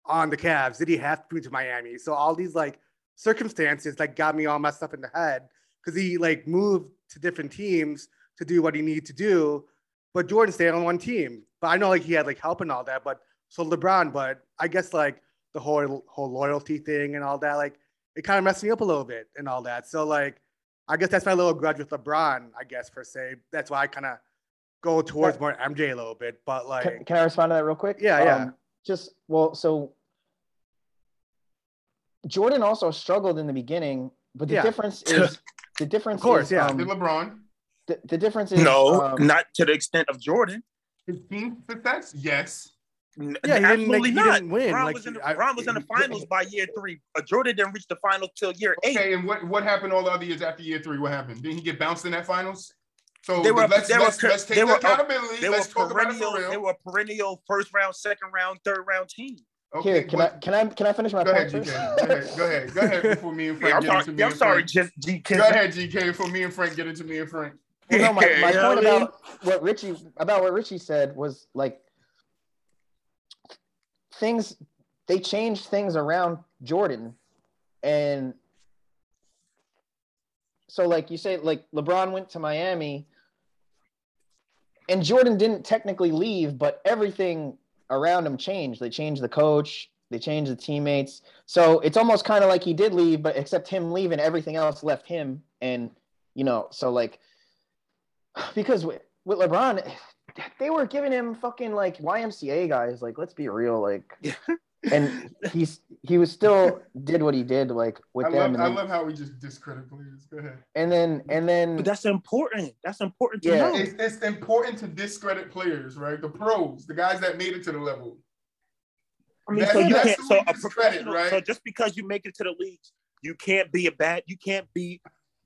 [0.05, 0.79] on the Cavs?
[0.79, 1.97] Did he have to move to Miami?
[1.97, 2.79] So all these like
[3.15, 5.49] circumstances like got me all messed up in the head
[5.83, 9.65] because he like moved to different teams to do what he needed to do,
[10.13, 11.43] but Jordan stayed on one team.
[11.61, 14.41] But I know like he had like help and all that, but so LeBron, but
[14.59, 15.23] I guess like
[15.55, 17.79] the whole whole loyalty thing and all that, like
[18.17, 19.89] it kind of messed me up a little bit and all that.
[19.89, 20.41] So like
[20.89, 23.37] I guess that's my little grudge with LeBron, I guess per se.
[23.53, 24.19] That's why I kind of
[24.83, 26.41] go towards more MJ a little bit.
[26.47, 27.99] But like can, can I respond to that real quick?
[28.01, 28.37] Yeah, yeah.
[28.37, 28.55] Um,
[28.87, 29.93] just well, so
[32.27, 34.63] Jordan also struggled in the beginning, but the yeah.
[34.63, 35.39] difference is
[35.79, 36.21] the difference.
[36.21, 36.67] of course, is, yeah.
[36.67, 37.39] Um, LeBron.
[37.87, 40.63] The, the difference is no, um, not to the extent of Jordan.
[41.07, 42.73] His team success, yes.
[43.19, 44.35] Yeah, he absolutely didn't, not.
[44.35, 44.75] Didn't win.
[44.75, 47.01] Ron like, was in the, Ron was in the finals by year three.
[47.27, 48.97] Jordan didn't reach the finals till year eight.
[48.97, 50.99] Okay, and what, what happened all the other years after year three?
[50.99, 51.43] What happened?
[51.43, 52.73] Didn't he get bounced in that finals?
[53.23, 55.41] So they were, let's, they let's, were, let's take they were, accountability.
[55.41, 59.37] They let's were perennial, They were perennial first round, second round, third round team.
[59.75, 61.53] Okay, Here, can I can I can I finish my go point?
[61.53, 61.99] Ahead, GK.
[61.99, 63.03] Go ahead, go ahead, go ahead.
[63.03, 64.23] Before me and Frank yeah, get sorry, into me.
[64.23, 64.69] I'm sorry, Frank.
[64.69, 65.37] just GK.
[65.37, 66.05] Go ahead, GK.
[66.07, 67.55] Before me and Frank get into me and Frank.
[67.91, 71.83] Well, no, my, my point about what Richie about what Richie said was like
[74.19, 74.57] things
[75.07, 77.15] they changed things around Jordan.
[77.83, 78.35] And
[80.69, 83.07] so like you say like LeBron went to Miami
[84.89, 87.57] and Jordan didn't technically leave but everything
[87.91, 88.81] around him changed.
[88.81, 91.21] They changed the coach they changed the teammates.
[91.45, 94.83] So it's almost kind of like he did leave but except him leaving everything else
[94.83, 95.43] left him.
[95.61, 95.91] And
[96.35, 97.19] you know so like
[98.55, 99.91] because with, with LeBron,
[100.59, 103.03] they were giving him fucking like YMCA guys.
[103.03, 103.81] Like, let's be real.
[103.81, 104.05] Like,
[104.91, 108.53] and he's he was still did what he did like with I them.
[108.55, 110.27] Love, I love how we just discredit players.
[110.31, 110.59] Go ahead.
[110.75, 111.77] And then and then.
[111.77, 112.73] But that's important.
[112.85, 113.57] That's important to yeah.
[113.57, 113.77] know.
[113.77, 116.21] It's, it's important to discredit players, right?
[116.21, 118.19] The pros, the guys that made it to the level.
[119.49, 120.21] I mean, that's, so you can't.
[120.29, 121.15] So a professional.
[121.15, 121.31] Right?
[121.31, 124.23] So just because you make it to the leagues, you can't be a bad.
[124.27, 125.01] You can't be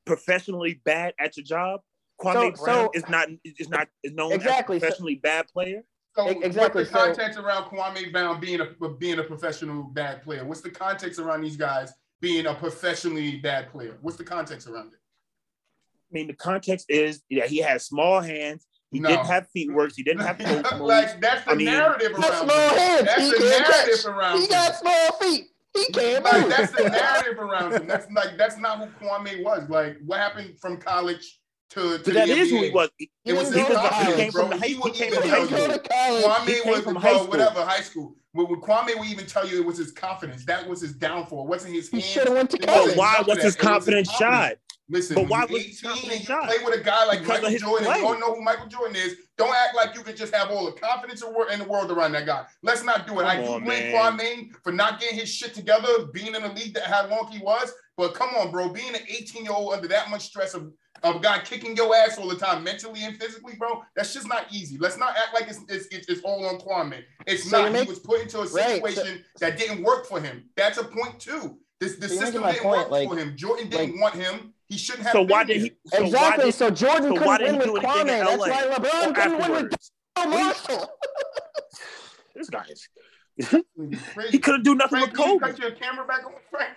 [0.04, 1.80] professionally bad at your job.
[2.20, 5.20] Kwame so, Brown so, is not is not is known exactly, as a professionally so,
[5.22, 5.82] bad player.
[6.14, 6.82] So exactly.
[6.82, 10.44] What's the context around Kwame Brown being a being a professional bad player?
[10.44, 13.98] What's the context around these guys being a professionally bad player?
[14.02, 14.98] What's the context around it?
[14.98, 18.66] I mean, the context is that he has small hands.
[18.90, 19.08] He no.
[19.08, 19.96] didn't have feet works.
[19.96, 22.48] He didn't have post like that's the I mean, narrative around.
[22.48, 23.06] Small hands.
[23.06, 24.04] That's he the narrative catch.
[24.04, 24.40] around.
[24.40, 25.44] He got small feet.
[25.74, 27.86] He can't like, That's the narrative around him.
[27.86, 29.68] That's like that's not who Kwame was.
[29.70, 31.40] Like what happened from college
[31.72, 32.90] to, to that is who he was.
[32.90, 34.48] Was he, was, college, he came bro.
[34.48, 35.68] from high, he, he came from high school.
[35.68, 37.28] Kwame was from high school.
[37.28, 38.14] whatever high school.
[38.34, 40.44] But when Kwame would even tell you it was his confidence.
[40.44, 41.44] That was his downfall.
[41.44, 41.88] It wasn't his.
[41.88, 42.96] He should have went to college.
[42.96, 44.54] Why was his confidence shot?
[44.88, 47.96] Listen, but why was 18, you play with a guy like because Michael Jordan, play.
[47.96, 49.16] you don't know who Michael Jordan is.
[49.38, 52.26] Don't act like you can just have all the confidence in the world around that
[52.26, 52.44] guy.
[52.62, 53.22] Let's not do it.
[53.22, 56.74] Come I do blame Kwame for not getting his shit together, being in a league
[56.74, 57.72] that how long he was.
[57.96, 60.70] But come on, bro, being an 18 year old under that much stress of
[61.02, 63.82] of a guy kicking your ass all the time, mentally and physically, bro.
[63.96, 64.78] That's just not easy.
[64.78, 67.02] Let's not act like it's it's, it's, it's all on Kwame.
[67.26, 67.72] It's so not.
[67.72, 70.48] Make, he was put into a situation right, so, that didn't work for him.
[70.56, 71.58] That's a point too.
[71.80, 73.36] This the so system didn't point, work like, for him.
[73.36, 74.54] Jordan didn't like, want him.
[74.68, 75.12] He shouldn't have.
[75.12, 75.72] So why did he?
[75.86, 76.44] So exactly.
[76.46, 78.06] Did, so Jordan so couldn't win with Kwame.
[78.06, 80.90] That's why LeBron couldn't win with Marshall.
[82.36, 82.88] this guy is.
[84.30, 85.46] he couldn't do nothing Frank, with Kobe.
[85.46, 86.72] Cut your camera back on, Frank.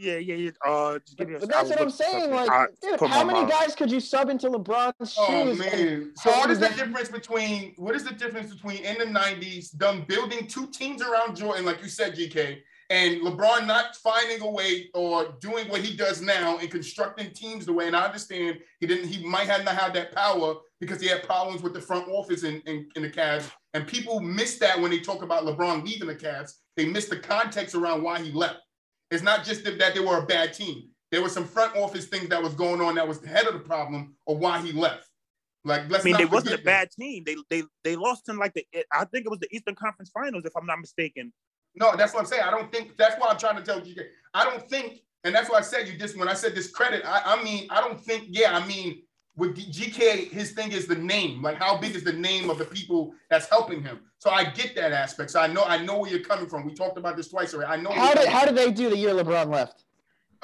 [0.00, 0.50] Yeah, yeah, yeah.
[0.66, 2.30] Uh, just give me a, but that's what I'm saying.
[2.30, 5.58] Like, dude, how many guys could you sub into LeBron's oh, shoes?
[5.58, 6.12] man.
[6.16, 10.06] So what is the difference between what is the difference between in the '90s them
[10.08, 14.88] building two teams around Jordan, like you said, GK, and LeBron not finding a way
[14.94, 17.86] or doing what he does now and constructing teams the way?
[17.86, 19.06] And I understand he didn't.
[19.06, 22.42] He might have not had that power because he had problems with the front office
[22.42, 23.50] in, in, in the Cavs.
[23.74, 26.52] And people miss that when they talk about LeBron leaving the Cavs.
[26.76, 28.60] They miss the context around why he left.
[29.10, 30.88] It's not just that they were a bad team.
[31.10, 33.54] There were some front office things that was going on that was the head of
[33.54, 35.08] the problem or why he left.
[35.64, 37.24] Like, let's I mean, they wasn't a bad team.
[37.26, 40.44] They they they lost in like the I think it was the Eastern Conference Finals,
[40.44, 41.32] if I'm not mistaken.
[41.74, 42.42] No, that's what I'm saying.
[42.42, 43.94] I don't think that's what I'm trying to tell you.
[44.32, 47.02] I don't think, and that's why I said you just when I said this credit.
[47.04, 48.28] I, I mean, I don't think.
[48.28, 49.02] Yeah, I mean,
[49.36, 51.42] with GK, his thing is the name.
[51.42, 54.00] Like, how big is the name of the people that's helping him?
[54.18, 55.30] So I get that aspect.
[55.30, 56.66] So I know, I know where you're coming from.
[56.66, 57.72] We talked about this twice already.
[57.72, 57.90] I know.
[57.90, 59.84] How did how did they do the year LeBron left?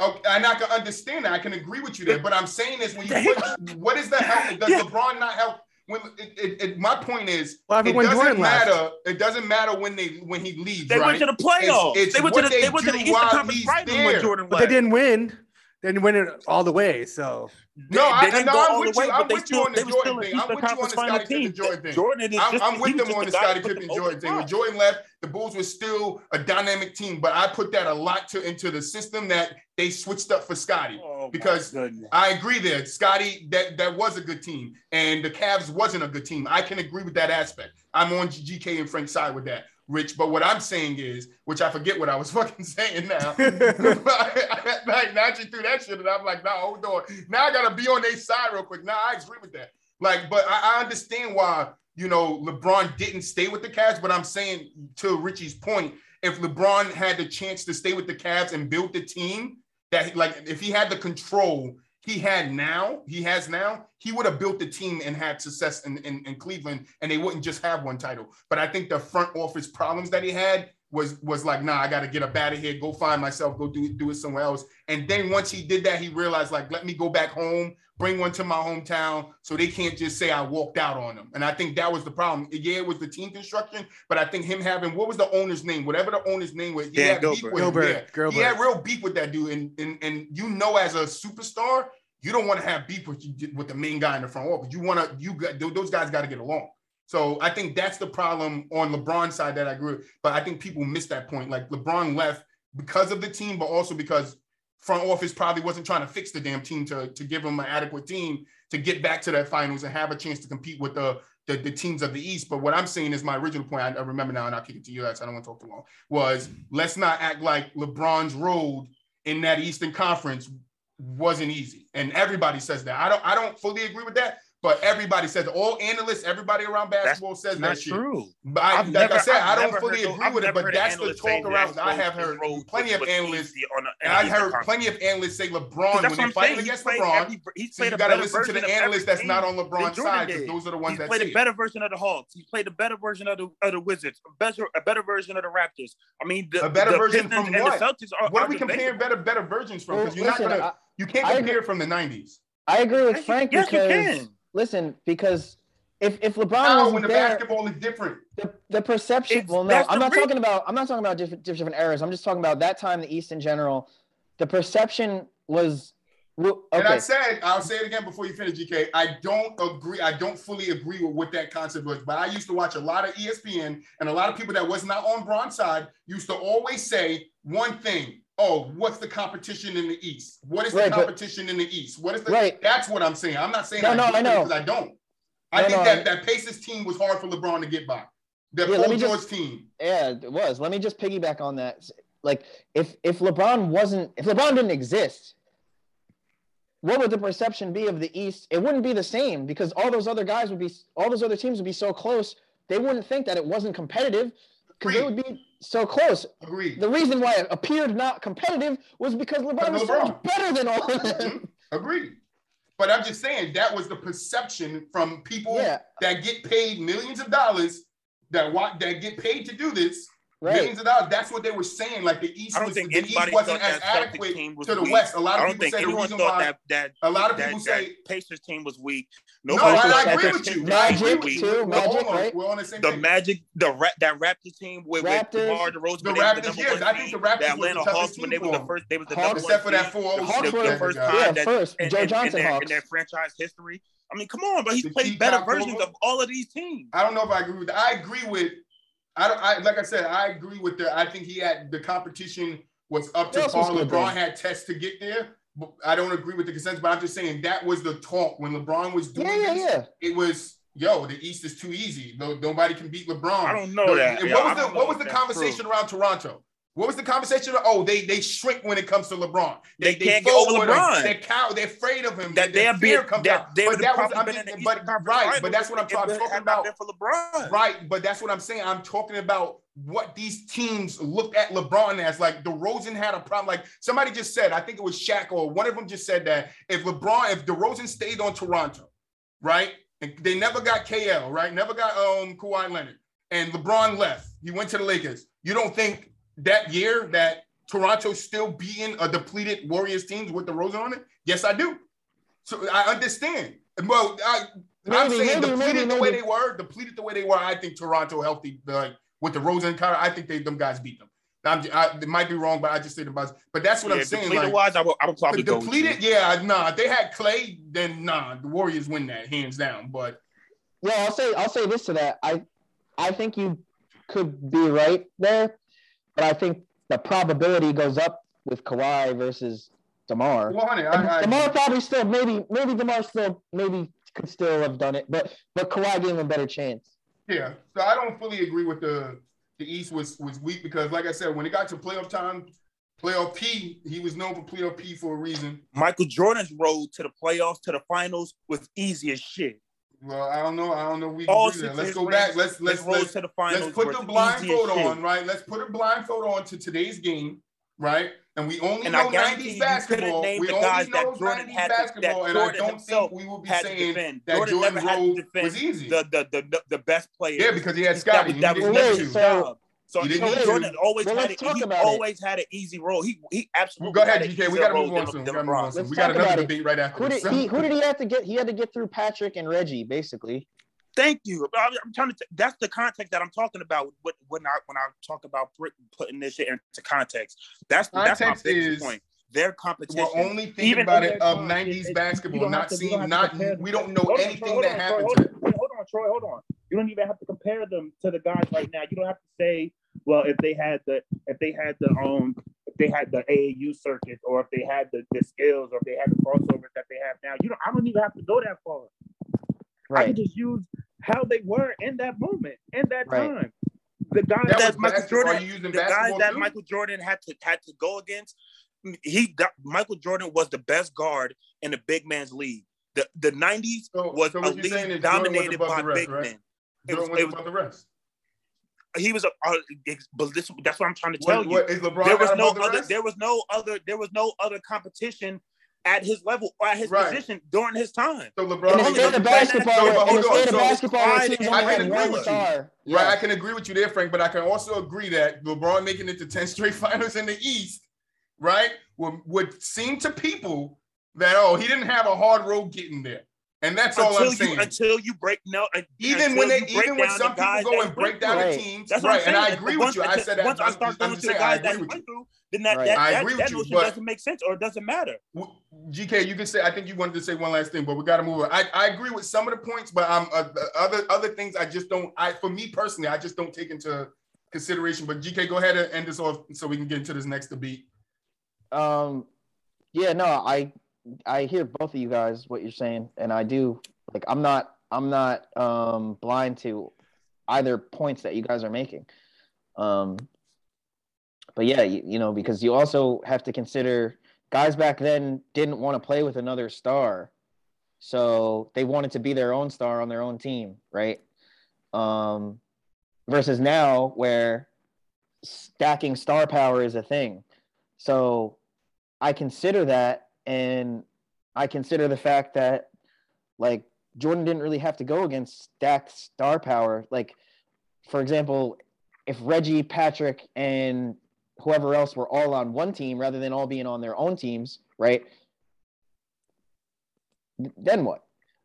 [0.00, 1.32] Okay, I'm not gonna understand that.
[1.32, 4.10] I can agree with you there, but I'm saying is when you put, what is
[4.10, 4.60] the help?
[4.60, 4.80] Does yeah.
[4.80, 5.56] LeBron not help?
[5.88, 8.72] When it, it, it, my point is, well, it doesn't Jordan matter.
[8.72, 8.94] Left.
[9.06, 10.88] It doesn't matter when they when he leaves.
[10.88, 11.06] They right?
[11.06, 11.96] went to the playoffs.
[11.96, 14.20] It's, it's they went to the they, they went to the Eastern Conference Finals when
[14.20, 15.38] Jordan But they didn't win.
[15.82, 17.04] They didn't win it all the way.
[17.04, 17.50] So
[17.90, 19.10] no, I, no, I'm with you.
[19.10, 20.40] I'm with you on the Jordan thing.
[20.40, 23.32] I'm with you on the Scottie Pippen Jordan is I'm, I'm with them on the
[23.32, 24.34] Scottie Pippen Jordan thing.
[24.34, 27.92] When Jordan left, the Bulls were still a dynamic team, but I put that a
[27.92, 31.76] lot to into the system that they switched up for Scottie oh, because
[32.12, 32.86] I agree there.
[32.86, 36.46] Scottie, that that was a good team, and the Cavs wasn't a good team.
[36.48, 37.84] I can agree with that aspect.
[37.92, 39.64] I'm on GK and Frank's side with that.
[39.88, 40.16] Rich.
[40.16, 43.30] But what I'm saying is, which I forget what I was fucking saying now.
[43.38, 47.02] like now you threw that shit, and I'm like, nah, hold on.
[47.28, 48.84] Now I gotta be on their side real quick.
[48.84, 49.70] Now I agree with that.
[50.00, 54.00] Like, but I, I understand why you know LeBron didn't stay with the Cavs.
[54.00, 58.14] But I'm saying to Richie's point, if LeBron had the chance to stay with the
[58.14, 59.58] Cavs and build the team
[59.92, 61.76] that, like, if he had the control
[62.06, 65.84] he had now, he has now, he would have built the team and had success
[65.84, 68.28] in, in, in, Cleveland, and they wouldn't just have one title.
[68.48, 71.88] But I think the front office problems that he had was was like, nah, I
[71.88, 74.44] got to get up out of here, go find myself, go do do it somewhere
[74.44, 74.64] else.
[74.86, 78.18] And then once he did that, he realized like, let me go back home, bring
[78.18, 81.30] one to my hometown, so they can't just say I walked out on them.
[81.34, 82.48] And I think that was the problem.
[82.50, 85.64] Yeah, it was the team construction, but I think him having what was the owner's
[85.64, 87.42] name, whatever the owner's name was, he Dan had Gilbert.
[87.42, 88.10] beef with Gilbert.
[88.16, 88.30] Yeah.
[88.30, 91.88] He had real beef with that dude, and and and you know, as a superstar,
[92.22, 94.72] you don't want to have beef with with the main guy in the front office.
[94.72, 96.68] You want to you got those guys got to get along.
[97.06, 99.94] So I think that's the problem on LeBron's side that I agree.
[99.94, 100.06] With.
[100.22, 101.50] But I think people miss that point.
[101.50, 102.44] Like LeBron left
[102.74, 104.36] because of the team, but also because
[104.78, 107.66] front office probably wasn't trying to fix the damn team to, to give them an
[107.66, 110.94] adequate team to get back to that finals and have a chance to compete with
[110.94, 112.48] the, the, the teams of the East.
[112.48, 114.76] But what I'm saying is my original point, I, I remember now, and I'll kick
[114.76, 115.20] it to you guys.
[115.20, 118.88] I don't want to talk too long, was let's not act like LeBron's road
[119.24, 120.50] in that Eastern Conference
[120.98, 121.88] wasn't easy.
[121.94, 122.98] And everybody says that.
[122.98, 126.90] I don't I don't fully agree with that, but everybody says all analysts, everybody around
[126.90, 128.26] basketball that's says that true.
[128.44, 130.54] But I, like never, I said, I've I do not fully agree no, with it.
[130.54, 131.78] But that's the talk around.
[131.78, 133.54] I have heard plenty of analysts,
[134.02, 137.28] and I've heard plenty of analysts say LeBron when they're fighting against LeBron.
[137.28, 140.26] He's played so you got to listen to the analysts that's not on LeBron's side
[140.26, 142.34] because those are the ones that played a better version of the Hawks.
[142.34, 145.36] He played a better version of the of the Wizards, a better a better version
[145.36, 145.92] of the Raptors.
[146.20, 147.80] I mean, a better version from what?
[148.32, 149.98] What are we comparing better better versions from?
[149.98, 152.38] Because you're not gonna you can't compare from the '90s.
[152.66, 155.58] I agree with Frank yes, because listen, because
[156.00, 159.38] if if LeBron How, when the there, basketball is different, the, the perception.
[159.38, 160.64] It's, well, no, I'm not talking about.
[160.66, 162.02] I'm not talking about different different eras.
[162.02, 163.88] I'm just talking about that time, the East in general.
[164.38, 165.92] The perception was.
[166.38, 166.52] Okay.
[166.72, 168.88] And I said, I'll say it again before you finish, GK.
[168.92, 170.00] I don't agree.
[170.00, 172.00] I don't fully agree with what that concept was.
[172.00, 174.68] But I used to watch a lot of ESPN, and a lot of people that
[174.68, 179.76] was not on Bron's side used to always say one thing: oh, what's the competition
[179.76, 180.40] in the East?
[180.48, 181.98] What is the right, competition but, in the East?
[182.02, 182.60] What is the right?
[182.62, 183.36] That's what I'm saying.
[183.36, 184.92] I'm not saying no, I no, I know because I don't.
[185.52, 187.86] I no, think no, that I, that Pacers team was hard for LeBron to get
[187.86, 188.04] by.
[188.52, 189.66] That yeah, Paul George team.
[189.80, 190.60] Yeah, it was.
[190.60, 191.88] Let me just piggyback on that.
[192.22, 195.34] Like, if if LeBron wasn't, if LeBron didn't exist,
[196.80, 198.46] what would the perception be of the East?
[198.50, 201.36] It wouldn't be the same because all those other guys would be, all those other
[201.36, 202.36] teams would be so close.
[202.68, 204.32] They wouldn't think that it wasn't competitive
[204.78, 206.26] because they would be so close.
[206.42, 206.80] Agreed.
[206.80, 210.68] The reason why it appeared not competitive was because LeBron was so much better than
[210.68, 211.30] all of them.
[211.30, 211.44] Mm-hmm.
[211.72, 212.12] Agreed.
[212.78, 215.78] But I'm just saying that was the perception from people yeah.
[216.00, 217.84] that get paid millions of dollars
[218.30, 220.08] that want that get paid to do this
[220.42, 220.56] Right.
[220.56, 221.08] Millions of dollars.
[221.10, 222.04] That's what they were saying.
[222.04, 224.92] Like the East, was, the East wasn't as adequate to the weak.
[224.92, 225.14] West.
[225.14, 227.62] A lot of people say the reason why that, that a lot of people that,
[227.62, 229.08] say that Pacers team was weak.
[229.46, 230.64] No, I, I agree with you.
[230.64, 231.66] Magic too.
[231.66, 232.34] Magic, right?
[232.34, 232.80] We're on the same.
[232.80, 233.00] The thing.
[233.00, 236.02] Magic, the that Raptors team with Raptors, with DeMar DeRozan.
[236.02, 237.38] The Raptors, yes, I think the Raptors.
[237.38, 239.92] The Atlanta Hawks when they were the first, they was the number except for that
[239.92, 240.18] four.
[240.18, 241.36] Hawks were the first time.
[241.36, 243.80] Yeah, first Joe Johnson Hawks in their franchise history.
[244.12, 246.88] I mean, come on, but he's played better versions of all of these teams.
[246.92, 247.78] I don't know if I agree with that.
[247.78, 248.52] I agree with
[249.16, 249.38] I don't.
[249.40, 250.96] I like I said, I agree with the.
[250.96, 252.58] I think he had the competition
[252.90, 253.70] was up to par.
[253.70, 255.36] LeBron had tests to get there.
[255.56, 258.38] But I don't agree with the consensus, but I'm just saying that was the talk
[258.38, 259.62] when LeBron was doing yeah, this.
[259.70, 259.84] Yeah.
[260.00, 262.14] It was yo, the East is too easy.
[262.18, 263.30] No, nobody can beat LeBron.
[263.30, 264.20] I don't know no, that.
[264.20, 265.70] What yeah, was the what was the conversation true.
[265.70, 266.42] around Toronto?
[266.74, 267.54] What was the conversation?
[267.64, 269.56] Oh, they they shrink when it comes to LeBron.
[269.78, 271.02] They, they can't they get over LeBron.
[271.02, 271.48] They're cow.
[271.54, 272.34] They're afraid of him.
[272.34, 273.56] That they're fear comes that, out.
[273.56, 275.40] But that was I mean, but right.
[275.40, 276.66] But that's what I'm, talking about.
[276.76, 277.50] For LeBron.
[277.50, 277.88] Right.
[277.88, 278.62] But that's what I'm saying.
[278.62, 282.18] I'm talking about what these teams looked at LeBron as.
[282.18, 283.46] Like DeRozan had a problem.
[283.46, 286.24] Like somebody just said, I think it was Shaq or one of them just said
[286.26, 288.88] that if LeBron, if DeRozan stayed on Toronto,
[289.42, 292.96] right, and they never got KL, right, never got um Kawhi Leonard,
[293.30, 295.26] and LeBron left, he went to the Lakers.
[295.42, 300.80] You don't think that year that Toronto still beating a depleted Warriors teams with DeRozan
[300.80, 301.04] on it?
[301.24, 301.76] Yes, I do.
[302.44, 303.56] So I understand.
[303.84, 304.44] Well, I,
[304.86, 307.36] am saying maybe, depleted maybe, the way they were, depleted the way they were.
[307.36, 309.98] I think Toronto healthy, like with DeRozan Carter.
[309.98, 311.10] I think they them guys beat them.
[311.46, 313.32] I'm, I, it might be wrong, but I just say the buzz.
[313.52, 314.24] But that's what yeah, I'm saying.
[314.24, 316.02] Depleted like, wise, I would, I would probably depleted.
[316.02, 316.68] yeah, nah.
[316.68, 318.34] If they had Clay, then nah.
[318.34, 319.88] The Warriors win that hands down.
[319.88, 320.20] But
[320.82, 322.18] yeah, I'll say I'll say this to that.
[322.22, 322.42] I
[322.98, 323.58] I think you
[324.08, 325.56] could be right there,
[326.14, 329.70] but I think the probability goes up with Kawhi versus
[330.08, 330.52] DeMar.
[330.52, 334.78] Well, honey, I, I, DeMar probably still maybe maybe DeMar still maybe could still have
[334.78, 336.95] done it, but but Kawhi gave him a better chance.
[337.28, 339.20] Yeah, so I don't fully agree with the
[339.58, 342.46] the East was was weak because, like I said, when it got to playoff time,
[343.02, 345.60] playoff P, he was known for playoff P for a reason.
[345.74, 349.60] Michael Jordan's road to the playoffs to the finals was easy as shit.
[350.02, 350.72] Well, I don't know.
[350.72, 351.08] I don't know.
[351.08, 351.74] We can do that.
[351.74, 352.36] Let's go back.
[352.36, 355.24] Let's let's let's, let's, let's put the blindfold on, right?
[355.24, 357.42] Let's put a blindfold on to today's game,
[357.78, 358.10] right?
[358.36, 360.20] And we only and know 90s basketball.
[360.20, 364.20] We only know 90s basketball, to, and Jordan I don't think we will be saying
[364.26, 365.88] that Jordan Jordan's role was easy.
[365.88, 367.40] The, the the the best player.
[367.40, 368.32] Yeah, because he had Scottie.
[368.34, 369.56] That, that was so,
[369.86, 372.26] so, so Jordan always well, had a, he always it.
[372.26, 373.02] had an easy role.
[373.02, 373.98] He he absolutely.
[373.98, 374.52] Well, go ahead, GK.
[374.52, 375.24] We got to move on soon.
[375.24, 375.88] We got to move on soon.
[375.88, 377.04] We got another debate right after.
[377.04, 377.46] Who did he?
[377.46, 378.24] Who did he have to get?
[378.24, 380.46] He had to get through Patrick and Reggie, basically.
[380.96, 381.46] Thank you.
[381.54, 382.26] I'm trying to.
[382.34, 383.92] that's the context that I'm talking about
[384.28, 385.50] when I when I talk about
[385.96, 387.38] putting this shit into context.
[387.68, 389.02] That's context that's my biggest is, point.
[389.30, 390.06] Their competition.
[390.14, 394.02] We're only thinking Even about it of '90s basketball, not seeing, not we don't know
[394.02, 395.06] hold anything on, that happened.
[395.06, 396.08] Hold on, hold on, Troy.
[396.08, 396.40] Hold on.
[396.70, 398.82] You don't even have to compare them to the guys right now.
[398.88, 399.72] You don't have to say,
[400.06, 402.34] well, if they had the if they had the um
[402.66, 405.84] if they had the AAU circuit or if they had the, the skills or if
[405.84, 407.34] they had the crossovers that they have now.
[407.42, 408.84] You know, I don't even have to go that far.
[409.88, 410.02] Right.
[410.02, 410.64] I can just use
[411.06, 413.28] how they were in that moment, in that right.
[413.28, 413.52] time.
[414.10, 416.38] The guys that, that Michael Jordan, the guys that too?
[416.38, 418.36] Michael Jordan had to had to go against,
[419.02, 422.64] he got, Michael Jordan was the best guard in the big man's league.
[422.94, 426.22] The the nineties so, was so a league dominated by rest, big right?
[426.22, 426.38] men.
[426.88, 427.86] It was, it was, the rest.
[428.96, 429.54] He was a, uh,
[430.14, 431.80] but this that's what I'm trying to tell what, you.
[431.80, 432.78] What, there was no the other.
[432.78, 432.88] Rest?
[432.88, 433.78] There was no other.
[433.86, 435.40] There was no other competition
[435.86, 437.08] at his level or at his right.
[437.08, 438.30] position during his time.
[438.36, 441.92] So LeBron, in the state of basketball, so, in the state of basketball, I can
[441.92, 442.32] agree with you.
[442.32, 442.64] Yeah.
[442.88, 444.10] Right, I can agree with you there, Frank.
[444.10, 447.38] But I can also agree that LeBron making it to ten straight finals in the
[447.40, 447.86] East,
[448.40, 450.80] right, would, would seem to people
[451.14, 453.22] that oh he didn't have a hard road getting there.
[453.62, 454.58] And that's until all I'm you, saying.
[454.58, 455.66] Until you break no,
[455.98, 458.52] even when they, even when some people go and break down right.
[458.52, 459.22] the teams, that's right?
[459.26, 460.02] And I agree with you.
[460.02, 460.44] I said that.
[460.44, 462.86] Once I start going to the guys that went through, then that, right.
[462.86, 465.16] that, I agree that, with that you, doesn't make sense or it doesn't matter.
[465.90, 466.60] GK, you can say.
[466.60, 468.52] I think you wanted to say one last thing, but we got to move on.
[468.52, 470.48] I, I agree with some of the points, but um, uh,
[470.78, 472.12] other other things I just don't.
[472.18, 474.08] I for me personally, I just don't take into
[474.52, 475.06] consideration.
[475.06, 477.48] But GK, go ahead and end this off so we can get into this next
[477.48, 477.86] debate.
[478.70, 479.26] Um,
[479.92, 480.72] yeah, no, I
[481.24, 483.80] I hear both of you guys what you're saying, and I do
[484.12, 486.92] like I'm not I'm not um, blind to
[487.48, 489.06] either points that you guys are making.
[489.76, 490.16] Um,
[491.54, 494.18] but yeah, you, you know, because you also have to consider
[494.50, 497.30] guys back then didn't want to play with another star,
[497.98, 501.20] so they wanted to be their own star on their own team, right?
[501.92, 502.60] Um,
[503.28, 504.68] versus now where
[505.42, 507.42] stacking star power is a thing.
[507.98, 508.58] So
[509.20, 511.02] I consider that and
[511.54, 512.90] I consider the fact that
[513.58, 513.84] like
[514.18, 517.06] Jordan didn't really have to go against stacked star power.
[517.10, 517.34] Like,
[518.08, 518.78] for example,
[519.26, 521.16] if Reggie, Patrick, and
[521.58, 524.80] whoever else were all on one team rather than all being on their own teams,
[524.98, 525.24] right?
[527.58, 528.24] Then what?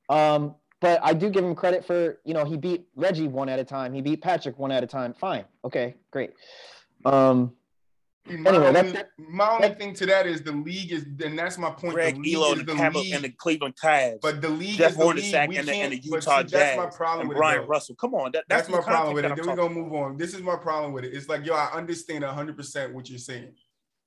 [0.10, 3.60] Um, but I do give him credit for, you know, he beat Reggie one at
[3.60, 3.94] a time.
[3.94, 5.14] He beat Patrick one at a time.
[5.14, 5.46] Fine.
[5.64, 6.32] Okay, great.
[7.06, 7.54] Um,
[8.28, 11.38] my anyway, only, that's, my only that's, thing to that is the league is, and
[11.38, 11.94] that's my point.
[11.94, 14.98] Greg the Ehlo and the, league, and the Cleveland Cavs, but the league Jeff is
[14.98, 15.34] the league.
[15.34, 16.52] and, the, and the Utah see, Jazz.
[16.52, 17.96] That's my problem with Brian it, Russell.
[17.96, 19.36] Come on, that, that's, that's my problem with it.
[19.36, 20.18] Then we're gonna move on.
[20.18, 21.14] This is my problem with it.
[21.14, 23.54] It's like, yo, I understand 100 percent what you're saying,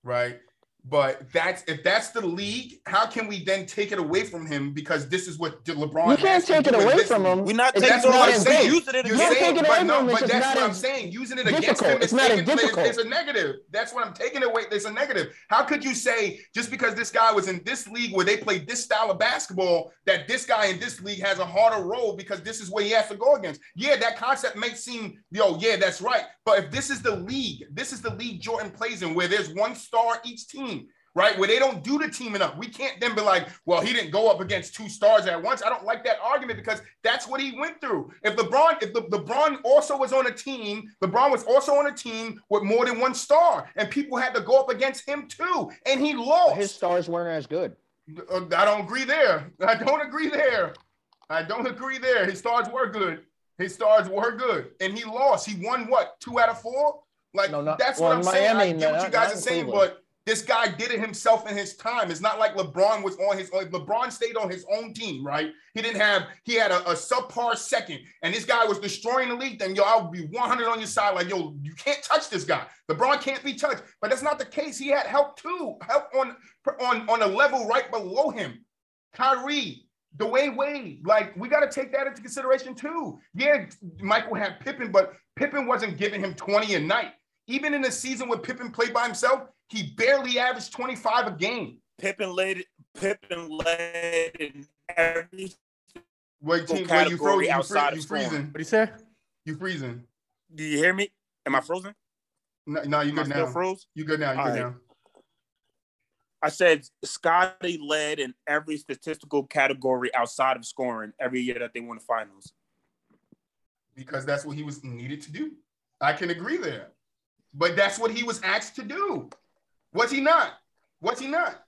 [0.05, 0.39] right?
[0.87, 4.75] But that's if that's the league, how can we then take it away from him
[4.75, 6.11] because this is what LeBron?
[6.11, 7.45] You can't take it away from him.
[7.47, 8.33] We're not taking it away.
[8.35, 8.67] from him.
[8.67, 11.11] Using it You're saying, it but, no, but that's what I'm saying.
[11.11, 12.87] Using it against him is not taking, difficult.
[12.87, 13.57] It's a negative.
[13.71, 14.65] That's what I'm taking away.
[14.69, 15.35] There's a negative.
[15.49, 18.69] How could you say just because this guy was in this league where they played
[18.69, 22.43] this style of basketball that this guy in this league has a harder role because
[22.43, 23.59] this is where he has to go against?
[23.75, 26.25] Yeah, that concept may seem, yo, yeah, that's right.
[26.45, 29.49] But if this is the league, this is the league Jordan plays in, where there's
[29.55, 30.74] one star each team
[31.15, 31.39] right?
[31.39, 32.59] Where they don't do the teaming up.
[32.59, 35.63] We can't then be like, well, he didn't go up against two stars at once.
[35.63, 38.13] I don't like that argument because that's what he went through.
[38.23, 41.93] If LeBron, if the, LeBron also was on a team, LeBron was also on a
[41.93, 45.71] team with more than one star, and people had to go up against him too,
[45.87, 46.57] and he lost.
[46.57, 47.77] His stars weren't as good.
[48.31, 49.51] Uh, I don't agree there.
[49.67, 50.75] I don't agree there.
[51.31, 52.27] I don't agree there.
[52.27, 53.23] His stars were good.
[53.57, 55.49] His stars were good, and he lost.
[55.49, 57.01] He won what two out of four?
[57.33, 58.77] Like no, not, that's well, what I'm Miami, saying.
[58.77, 61.77] I get what you guys are saying, but this guy did it himself in his
[61.77, 62.11] time.
[62.11, 63.67] It's not like LeBron was on his own.
[63.67, 65.51] LeBron stayed on his own team, right?
[65.75, 69.35] He didn't have, he had a, a subpar second, and this guy was destroying the
[69.35, 69.59] league.
[69.59, 71.15] Then yo, I'll be 100 on your side.
[71.15, 72.65] Like, yo, you can't touch this guy.
[72.91, 73.83] LeBron can't be touched.
[74.01, 74.79] But that's not the case.
[74.79, 76.37] He had help too, help on
[76.81, 78.65] on, on a level right below him.
[79.15, 83.19] Kyrie, Dwyane Wade, like we got to take that into consideration too.
[83.35, 83.67] Yeah,
[84.01, 87.13] Michael had Pippen, but Pippen wasn't giving him 20 a night.
[87.47, 91.79] Even in the season when Pippen played by himself, he barely averaged 25 a game.
[91.99, 95.53] Pippen led Pippen led in every
[96.41, 98.45] Wait, team, wait, you froze, outside you, free, you freezing.
[98.47, 98.91] What do you say?
[99.47, 100.03] You freezing.
[100.55, 101.11] Do you hear me?
[101.47, 101.95] Am I frozen?
[102.67, 103.47] No, no you good now.
[103.47, 103.87] Froze?
[103.95, 104.33] You good now.
[104.33, 104.73] You good right.
[104.73, 104.75] now.
[106.43, 111.81] I said Scottie led in every statistical category outside of scoring every year that they
[111.81, 112.53] won the finals.
[113.97, 115.53] Because that's what he was needed to do.
[116.03, 116.89] I can agree there.
[117.55, 119.31] But that's what he was asked to do.
[119.95, 120.53] Was he not?
[121.01, 121.65] Was he not?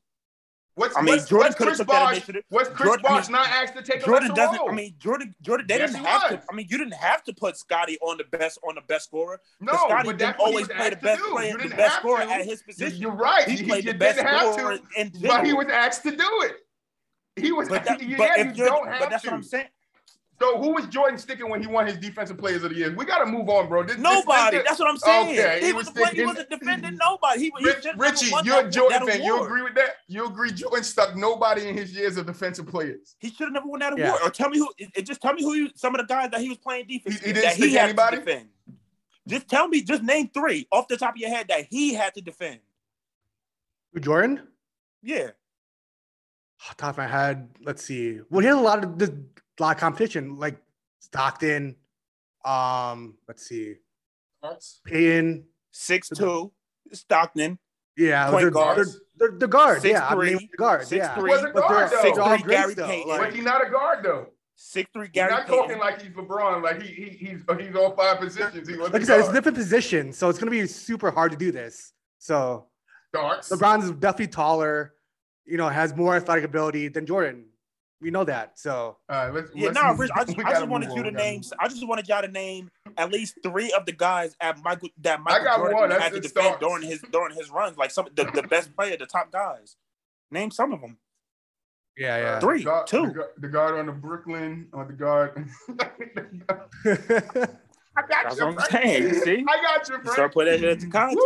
[0.77, 2.29] What's, I mean, what's, Jordan what's Chris Bosh?
[2.51, 4.59] What's Chris Jordan, Bosh not asked to take Jordan doesn't.
[4.59, 4.69] Role?
[4.69, 5.35] I mean, Jordan.
[5.41, 5.67] Jordan.
[5.67, 6.41] They yes, didn't have was.
[6.41, 6.47] to.
[6.51, 9.41] I mean, you didn't have to put Scottie on the best on the best scorer.
[9.59, 12.31] No, Scottie but didn't always play the best player, the best scorer to.
[12.31, 13.01] at his position.
[13.01, 13.49] You're right.
[13.49, 14.79] He, he played he, the best scorer,
[15.23, 16.57] but he was asked to do it.
[17.37, 17.71] He was.
[17.71, 19.31] But, that, yeah, but if you don't have but that's to.
[19.31, 19.69] what I'm saying.
[20.39, 22.95] So who was Jordan sticking when he won his defensive players of the year?
[22.95, 23.85] We got to move on, bro.
[23.85, 24.59] This, nobody.
[24.59, 25.39] This, this, that's what I'm saying.
[25.39, 27.41] Okay, he, he was, was he wasn't defending nobody.
[27.41, 29.23] He, Rich, he Richie, you're a Jordan fan.
[29.23, 29.97] You agree with that?
[30.09, 33.17] You agree Jordan stuck nobody in his years of defensive players?
[33.19, 34.21] He should have never won that award.
[34.23, 34.69] Or tell me who.
[35.03, 35.71] Just tell me who you.
[35.75, 37.19] Some of the guys that he was playing defense.
[37.21, 38.19] He, he didn't stick he anybody.
[38.19, 38.49] defend.
[39.27, 39.83] Just tell me.
[39.83, 42.61] Just name three off the top of your head that he had to defend.
[43.99, 44.43] Jordan.
[45.03, 45.31] Yeah.
[46.77, 47.49] Top of my head.
[47.63, 48.21] Let's see.
[48.29, 49.19] Well, he had a lot of the
[49.59, 50.37] a lot of competition.
[50.37, 50.57] Like
[51.01, 51.77] Stockton.
[52.45, 53.77] Um, let's see.
[54.85, 55.45] Payton.
[55.73, 56.53] Six two.
[56.93, 57.59] Stockton.
[57.97, 59.01] Yeah, point they're, guards.
[59.17, 59.81] They're, they're, the guard.
[59.81, 60.87] Six, yeah, three, I mean, the guard.
[60.87, 61.31] Six, yeah, three.
[61.31, 62.03] Was a guard though.
[62.03, 62.51] Six three.
[62.51, 63.09] Gary Payton.
[63.09, 64.27] Like, he not a guard though.
[64.55, 65.09] Six three.
[65.09, 65.33] Gary.
[65.33, 65.63] He's not Payton.
[65.63, 66.63] talking like he's LeBron.
[66.63, 68.69] Like he, he he's he's all five positions.
[68.69, 71.51] He like I said, it's different positions, so it's gonna be super hard to do
[71.51, 71.93] this.
[72.19, 72.67] So,
[73.13, 73.51] Darts.
[73.51, 74.93] LeBron's definitely taller.
[75.47, 77.46] You know, has more athletic ability than Jordan.
[78.01, 78.59] We know that.
[78.59, 81.11] So all right, let's, yeah, let's, no, Rich, I just, I just wanted you to
[81.11, 81.43] name.
[81.59, 85.21] I just wanted y'all to name at least three of the guys at Michael that
[85.23, 85.91] Michael Jordan one.
[85.91, 86.61] had to defend starts.
[86.61, 89.77] during his during his runs, like some the, the best player, the top guys.
[90.31, 90.99] Name some of them.
[91.97, 92.25] Yeah, yeah.
[92.33, 93.07] Uh, three, the guard, two.
[93.07, 95.49] The, the guard on the Brooklyn, on the guard.
[97.97, 98.47] I got That's you.
[98.47, 99.03] What I'm saying.
[99.05, 100.13] You see, I got you, Frank.
[100.13, 101.23] Start putting that into context.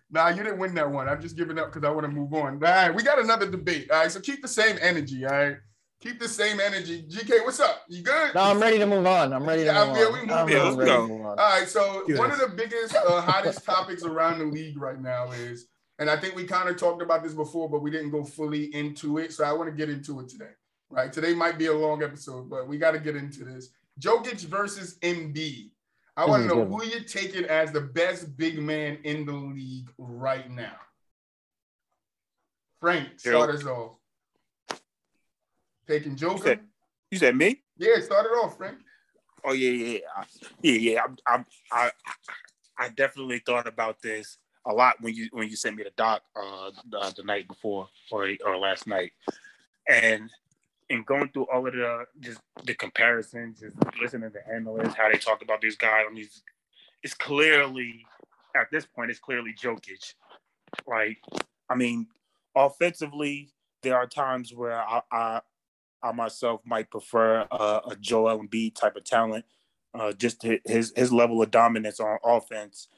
[0.10, 1.08] nah, you didn't win that one.
[1.08, 2.54] I'm just giving up because I want to move on.
[2.54, 3.90] All right, we got another debate.
[3.90, 5.24] All right, so keep the same energy.
[5.24, 5.56] All right,
[6.00, 7.04] keep the same energy.
[7.08, 7.82] GK, what's up?
[7.88, 8.34] You good?
[8.34, 9.32] No, I'm ready to move on.
[9.32, 10.12] I'm ready to yeah, move yeah, on.
[10.12, 11.22] We move yeah, let's go.
[11.22, 15.30] All right, so one of the biggest, uh, hottest topics around the league right now
[15.30, 15.66] is,
[16.00, 18.74] and I think we kind of talked about this before, but we didn't go fully
[18.74, 19.32] into it.
[19.32, 20.50] So I want to get into it today.
[20.90, 23.70] Right, today might be a long episode, but we got to get into this.
[24.00, 25.70] Jokic versus Embiid.
[26.16, 29.90] I want to know who you're taking as the best big man in the league
[29.98, 30.76] right now.
[32.80, 33.96] Frank, start us off.
[35.88, 36.36] Taking Joker.
[36.36, 36.60] You said,
[37.10, 37.62] you said, me?
[37.78, 38.78] Yeah, start it off, Frank.
[39.44, 39.98] Oh yeah, yeah,
[40.62, 41.02] yeah, yeah.
[41.02, 41.90] I'm, I'm, I,
[42.78, 46.22] I definitely thought about this a lot when you when you sent me the doc
[46.34, 49.12] uh, the, the night before or or last night,
[49.88, 50.30] and
[50.90, 55.18] and going through all of the just the comparisons, just listening to analysts how they
[55.18, 56.04] talk about these guys.
[56.08, 56.28] I mean,
[57.02, 58.04] it's, clearly
[58.54, 60.14] at this point it's clearly Jokic.
[60.86, 61.18] Like,
[61.68, 62.08] I mean,
[62.54, 63.50] offensively,
[63.82, 65.40] there are times where I I,
[66.02, 69.44] I myself might prefer a, a Joel Embiid type of talent,
[69.94, 72.88] uh, just his his level of dominance on offense,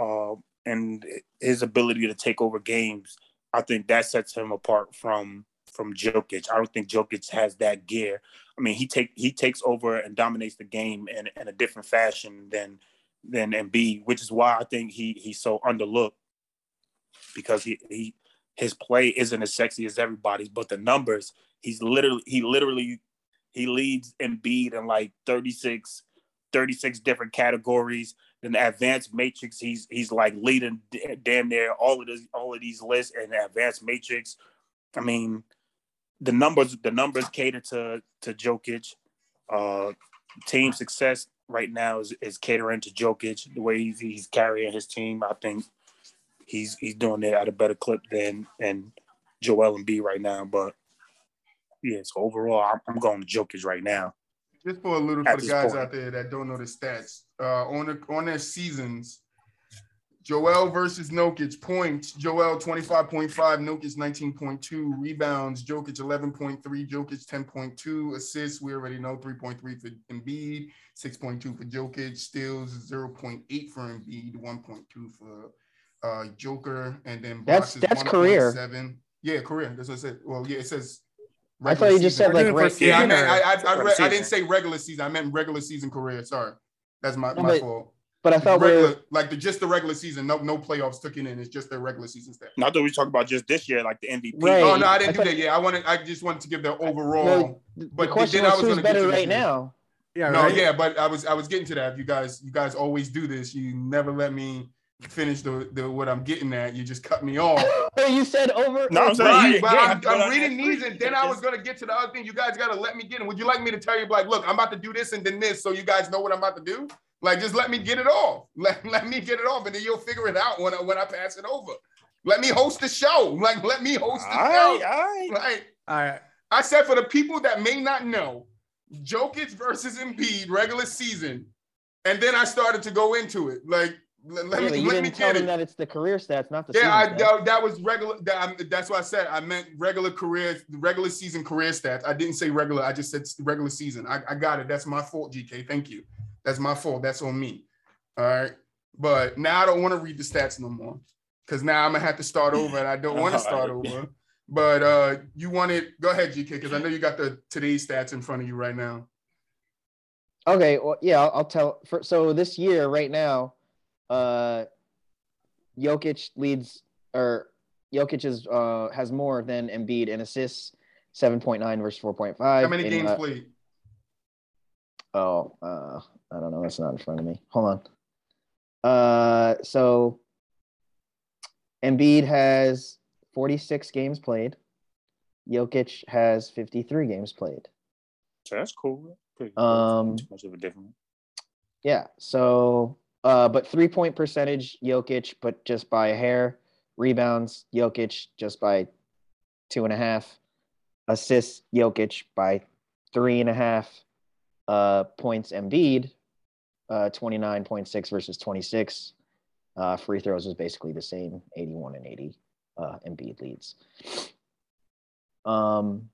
[0.00, 1.04] uh, and
[1.40, 3.16] his ability to take over games.
[3.52, 6.46] I think that sets him apart from from Jokic.
[6.50, 8.22] I don't think Jokic has that gear.
[8.56, 11.86] I mean, he take he takes over and dominates the game in, in a different
[11.86, 12.78] fashion than
[13.28, 16.12] than Embiid, which is why I think he he's so underlooked
[17.34, 18.14] because he he
[18.54, 23.00] his play isn't as sexy as everybody's, but the numbers he's literally he literally
[23.52, 26.02] he leads Embiid in like 36
[26.52, 28.14] 36 different categories.
[28.40, 30.80] Then the advanced metrics, he's he's like leading
[31.22, 34.36] damn near all of this all of these lists and the advanced metrics.
[34.96, 35.42] I mean,
[36.24, 38.94] the numbers the numbers cater to to Jokic.
[39.52, 39.92] Uh,
[40.46, 43.54] team success right now is, is catering to Jokic.
[43.54, 45.64] The way he's, he's carrying his team, I think
[46.46, 48.92] he's he's doing it at a better clip than and
[49.42, 50.44] Joel Embiid right now.
[50.44, 50.74] But
[51.82, 54.14] yeah, so overall, I'm, I'm going to Jokic right now.
[54.66, 55.84] Just for a little for the guys point.
[55.84, 59.20] out there that don't know the stats, uh, on the on their seasons,
[60.24, 62.12] Joel versus Jokic points.
[62.12, 65.62] Joel 25.5, Jokic 19.2 rebounds.
[65.62, 68.62] Jokic 11.3, Jokic 10.2 assists.
[68.62, 72.16] We already know 3.3 for Embiid, 6.2 for Jokic.
[72.16, 74.84] Steals 0.8 for Embiid, 1.2
[75.18, 75.50] for
[76.02, 78.52] uh, Joker, and then that's that's career.
[78.52, 78.98] Seven.
[79.22, 79.74] Yeah, career.
[79.76, 80.18] That's what I said.
[80.24, 81.00] Well, yeah, it says.
[81.64, 82.68] I thought you just said like regular.
[82.68, 82.88] season.
[82.88, 85.04] Yeah, I, meant, I, I, I, I, didn't say regular season.
[85.04, 86.22] I meant regular season career.
[86.24, 86.52] Sorry,
[87.00, 87.93] that's my, my fault.
[88.24, 91.26] But I thought regular, like the just the regular season, no no playoffs took it
[91.26, 91.38] in.
[91.38, 92.52] It's just the regular season stat.
[92.56, 94.42] Not that we talk about just this year, like the MVP.
[94.42, 94.62] Right.
[94.62, 95.36] Oh no, I didn't I do thought, that.
[95.36, 95.84] Yeah, I wanted.
[95.84, 97.60] I just wanted to give the overall.
[97.76, 99.74] No, but the question then was, I was who's better right now.
[100.14, 100.30] Yeah.
[100.30, 100.44] No.
[100.44, 100.56] Right?
[100.56, 101.98] Yeah, but I was I was getting to that.
[101.98, 103.54] You guys, you guys always do this.
[103.54, 104.70] You never let me
[105.02, 106.74] finish the, the what I'm getting at.
[106.74, 107.62] You just cut me off.
[108.08, 108.88] you said over.
[108.90, 111.84] No, I'm sorry, but I'm, I'm reading these, and then I was gonna get to
[111.84, 112.24] the other thing.
[112.24, 113.26] You guys gotta let me get in.
[113.26, 115.22] Would you like me to tell you, like, look, I'm about to do this and
[115.22, 116.88] then this, so you guys know what I'm about to do?
[117.24, 118.48] Like, just let me get it off.
[118.56, 120.98] Let, let me get it off, and then you'll figure it out when I, when
[120.98, 121.72] I pass it over.
[122.26, 123.34] Let me host the show.
[123.40, 124.52] Like, let me host the all show.
[124.52, 125.30] Right, all right.
[125.32, 126.20] Like, all right.
[126.50, 128.46] I said for the people that may not know,
[129.02, 131.46] Jokic versus Embiid regular season,
[132.04, 133.62] and then I started to go into it.
[133.66, 133.96] Like,
[134.26, 135.46] let, yeah, me, you let didn't tell them it.
[135.46, 136.78] that it's the career stats, not the.
[136.78, 138.16] Yeah, I, that, that, was regular.
[138.22, 139.28] That, that's what I said.
[139.30, 142.06] I meant regular career, regular season career stats.
[142.06, 142.82] I didn't say regular.
[142.82, 144.06] I just said regular season.
[144.06, 144.68] I, I got it.
[144.68, 145.66] That's my fault, GK.
[145.66, 146.04] Thank you.
[146.44, 147.02] That's my fault.
[147.02, 147.64] That's on me.
[148.16, 148.52] All right.
[148.98, 151.00] But now I don't want to read the stats no more
[151.46, 154.08] because now I'm gonna have to start over, and I don't want to start over.
[154.48, 156.00] But uh, you want it?
[156.00, 158.54] Go ahead, GK, because I know you got the today's stats in front of you
[158.54, 159.08] right now.
[160.46, 160.78] Okay.
[160.78, 161.80] Well, yeah, I'll, I'll tell.
[161.86, 163.54] For, so this year, right now,
[164.10, 164.64] uh,
[165.78, 166.82] Jokic leads,
[167.14, 167.48] or
[167.92, 170.76] Jokic is uh has more than Embiid in assists,
[171.12, 172.64] seven point nine versus four point five.
[172.64, 173.46] How many in, games uh, played?
[175.14, 176.00] Oh, uh,
[176.34, 176.62] I don't know.
[176.62, 177.40] That's not in front of me.
[177.50, 177.80] Hold
[178.84, 178.90] on.
[178.90, 180.18] Uh, so
[181.84, 182.98] Embiid has
[183.34, 184.56] 46 games played.
[185.48, 187.68] Jokic has 53 games played.
[188.46, 189.16] So that's cool.
[189.36, 190.94] Pretty um, too much of a difference.
[191.82, 192.06] Yeah.
[192.18, 196.58] So, uh, but three point percentage, Jokic, but just by a hair.
[196.96, 198.86] Rebounds, Jokic, just by
[199.68, 200.38] two and a half.
[201.08, 202.62] Assists, Jokic by
[203.12, 203.90] three and a half.
[204.66, 206.10] Uh, points, Embiid
[206.90, 209.12] uh, 29.6 versus 26.
[209.76, 212.38] Uh, free throws was basically the same, 81 and 80.
[212.76, 213.74] Uh, Embiid leads.
[215.44, 216.08] Um,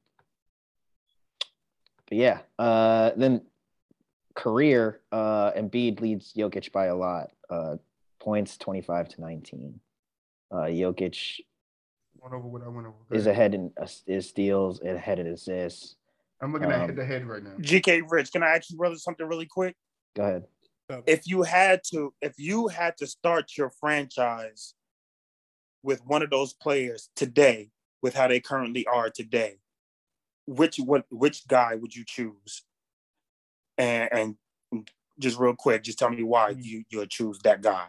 [2.08, 3.42] but yeah, uh, then
[4.34, 7.30] career, uh, Embiid leads Jokic by a lot.
[7.48, 7.76] Uh,
[8.18, 9.80] points 25 to 19.
[10.50, 11.40] Uh, Jokic
[12.22, 12.96] over what I went over.
[13.10, 15.96] is ahead in uh, is steals, and ahead in assists.
[16.42, 17.52] I'm looking um, at head to head right now.
[17.60, 19.74] GK Rich, can I ask you brother something really quick?
[20.14, 20.44] Go ahead
[21.06, 24.74] if you had to if you had to start your franchise
[25.82, 27.70] with one of those players today
[28.02, 29.58] with how they currently are today
[30.46, 32.62] which what which guy would you choose
[33.78, 34.36] and,
[34.72, 34.88] and
[35.18, 36.60] just real quick just tell me why mm-hmm.
[36.62, 37.86] you you'll choose that guy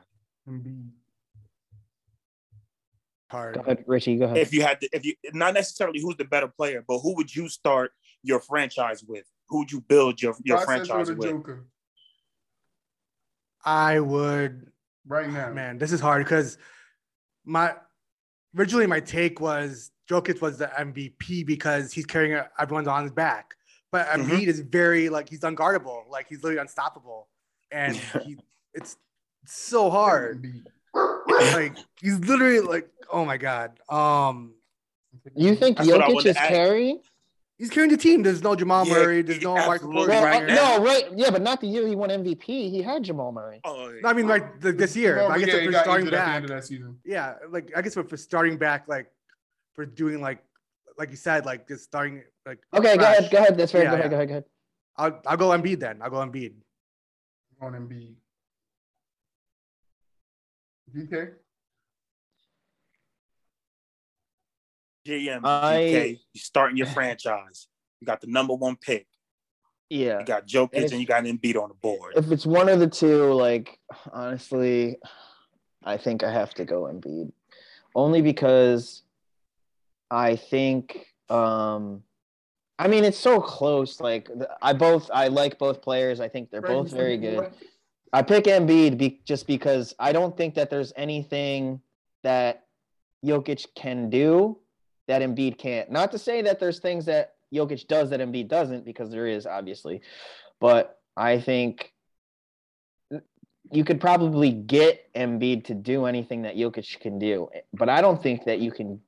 [3.32, 3.56] Hard.
[3.56, 4.18] Go ahead, Richie.
[4.18, 4.38] Go ahead.
[4.38, 7.34] If you had to, if you not necessarily who's the better player, but who would
[7.34, 7.94] you start
[8.24, 9.24] your franchise with?
[9.48, 11.22] Who would you build your, your franchise with?
[11.22, 11.66] Joker.
[13.66, 14.72] I would
[15.08, 15.52] right now.
[15.52, 16.58] Man, this is hard because
[17.46, 17.76] my
[18.58, 23.56] originally my take was Jokic was the MVP because he's carrying everyone's on his back.
[23.92, 24.50] But Embiid mm-hmm.
[24.50, 27.28] is very like he's unguardable, like he's literally unstoppable,
[27.72, 28.38] and he,
[28.74, 28.98] it's
[29.46, 30.46] so hard.
[30.94, 33.80] like he's literally like, oh my god.
[33.90, 34.54] Um,
[35.36, 37.02] you think Jokic is carrying?
[37.62, 38.24] He's carrying the team.
[38.24, 39.22] There's no Jamal yeah, Murray.
[39.22, 40.14] There's no Michael Porter.
[40.14, 41.06] Right uh, no, right.
[41.16, 42.44] Yeah, but not the year he won MVP.
[42.44, 43.62] He had Jamal Murray.
[43.64, 44.10] Oh, yeah.
[44.10, 45.22] I mean, like the, this year.
[45.30, 46.44] I guess yeah, if we're starting back.
[47.06, 49.12] Yeah, like I guess if we're starting back, like
[49.76, 50.40] for doing like,
[50.98, 52.58] like you said, like just starting like.
[52.74, 52.98] Okay, fresh.
[52.98, 53.32] go ahead.
[53.32, 53.58] Go ahead.
[53.58, 53.84] That's fair.
[53.84, 54.10] Yeah, go ahead.
[54.10, 54.28] Go ahead.
[54.28, 54.46] Go ahead.
[54.98, 56.02] I'll I'll go Embiid then.
[56.02, 56.54] I'll go Embiid.
[57.60, 58.16] Go on Embiid.
[60.96, 61.34] GK.
[65.08, 67.68] GM, I, you're starting your franchise.
[68.00, 69.08] You got the number one pick.
[69.90, 70.20] Yeah.
[70.20, 72.14] You got Jokic and, and you got Embiid on the board.
[72.16, 73.78] If it's one of the two, like
[74.14, 74.98] honestly,
[75.84, 77.34] I think I have to go Embiid.
[77.94, 79.04] Only because
[80.10, 82.04] I think um
[82.80, 84.00] I mean it's so close.
[84.00, 84.30] Like
[84.62, 86.22] I both I like both players.
[86.22, 87.52] I think they're both very good.
[88.14, 91.82] I pick Embiid be, just because I don't think that there's anything
[92.24, 92.64] that
[93.26, 94.61] Jokic can do
[95.12, 95.92] that Embiid can't.
[95.92, 99.46] Not to say that there's things that Jokic does that Embiid doesn't, because there is
[99.46, 100.02] obviously,
[100.62, 101.92] but I think
[103.74, 108.24] you could probably get Embiid to do anything that Jokic can do, but I don't
[108.24, 109.02] think that you can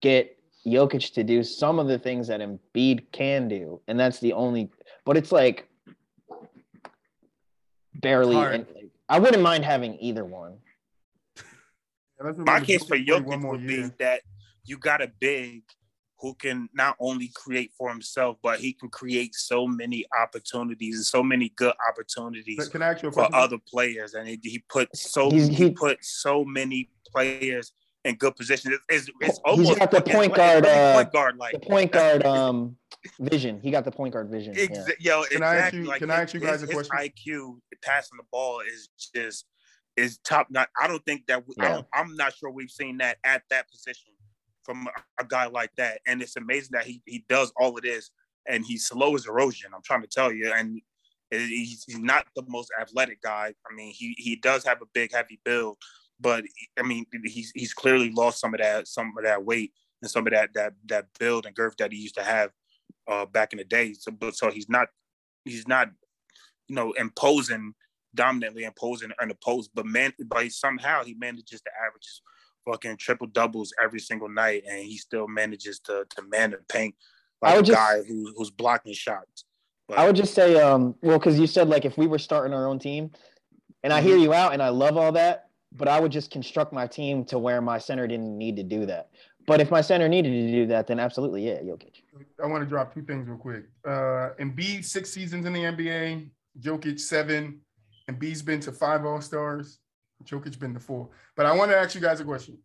[0.00, 0.34] get
[0.66, 4.70] Jokic to do some of the things that Embiid can do, and that's the only.
[5.04, 5.68] But it's like
[7.94, 8.36] barely.
[8.36, 8.66] And,
[9.10, 10.54] I wouldn't mind having either one.
[12.38, 14.22] My case for Jokic would be that
[14.64, 15.62] you got a big
[16.20, 21.04] who can not only create for himself, but he can create so many opportunities and
[21.04, 24.14] so many good opportunities can I for other players.
[24.14, 27.72] And he, he put so he, he put so many players
[28.04, 28.76] in good positions.
[28.88, 32.24] It's, it's almost he's got the point guard, uh, point guard like the point guard
[32.24, 32.76] um
[33.18, 33.58] vision.
[33.62, 34.54] He got the point guard vision.
[34.54, 35.14] Exa- yeah.
[35.16, 35.46] Yo, can exactly.
[35.46, 35.84] I ask you?
[35.84, 36.96] Like can his, I ask you guys his, a question?
[36.96, 39.46] IQ passing the ball is just
[39.96, 40.68] is top notch.
[40.80, 41.80] I don't think that we, yeah.
[41.94, 44.12] I am not sure we've seen that at that position
[44.70, 44.86] from
[45.18, 46.00] a, guy like that.
[46.06, 48.10] And it's amazing that he he does all of this
[48.48, 49.72] and he's slow as erosion.
[49.74, 50.80] I'm trying to tell you, and
[51.30, 53.52] he's, not the most athletic guy.
[53.68, 55.76] I mean, he he does have a big, heavy build,
[56.20, 56.44] but
[56.78, 60.26] I mean, he's he's clearly lost some of that some of that weight and some
[60.26, 62.50] of that that that build and girth that he used to have
[63.08, 63.92] uh, back in the day.
[63.94, 64.88] So, but so he's not
[65.44, 65.90] he's not
[66.68, 67.74] you know imposing
[68.14, 72.20] dominantly imposing in the post, but man, but somehow he manages to average
[72.64, 76.94] fucking triple doubles every single night, and he still manages to to man the paint
[77.42, 79.44] like a just, guy who, who's blocking shots.
[79.88, 82.54] But, I would just say, um, well, because you said like if we were starting
[82.54, 83.10] our own team,
[83.82, 84.24] and I hear mm-hmm.
[84.24, 87.38] you out, and I love all that, but I would just construct my team to
[87.38, 89.10] where my center didn't need to do that.
[89.46, 92.02] But if my center needed to do that, then absolutely, yeah, Jokic.
[92.42, 93.64] I want to drop two things real quick.
[93.84, 96.28] Uh, Embiid six seasons in the NBA,
[96.60, 97.60] Jokic seven.
[98.06, 99.78] and Embiid's been to five All Stars.
[100.24, 101.08] Jokic been to four.
[101.36, 102.58] But I want to ask you guys a question.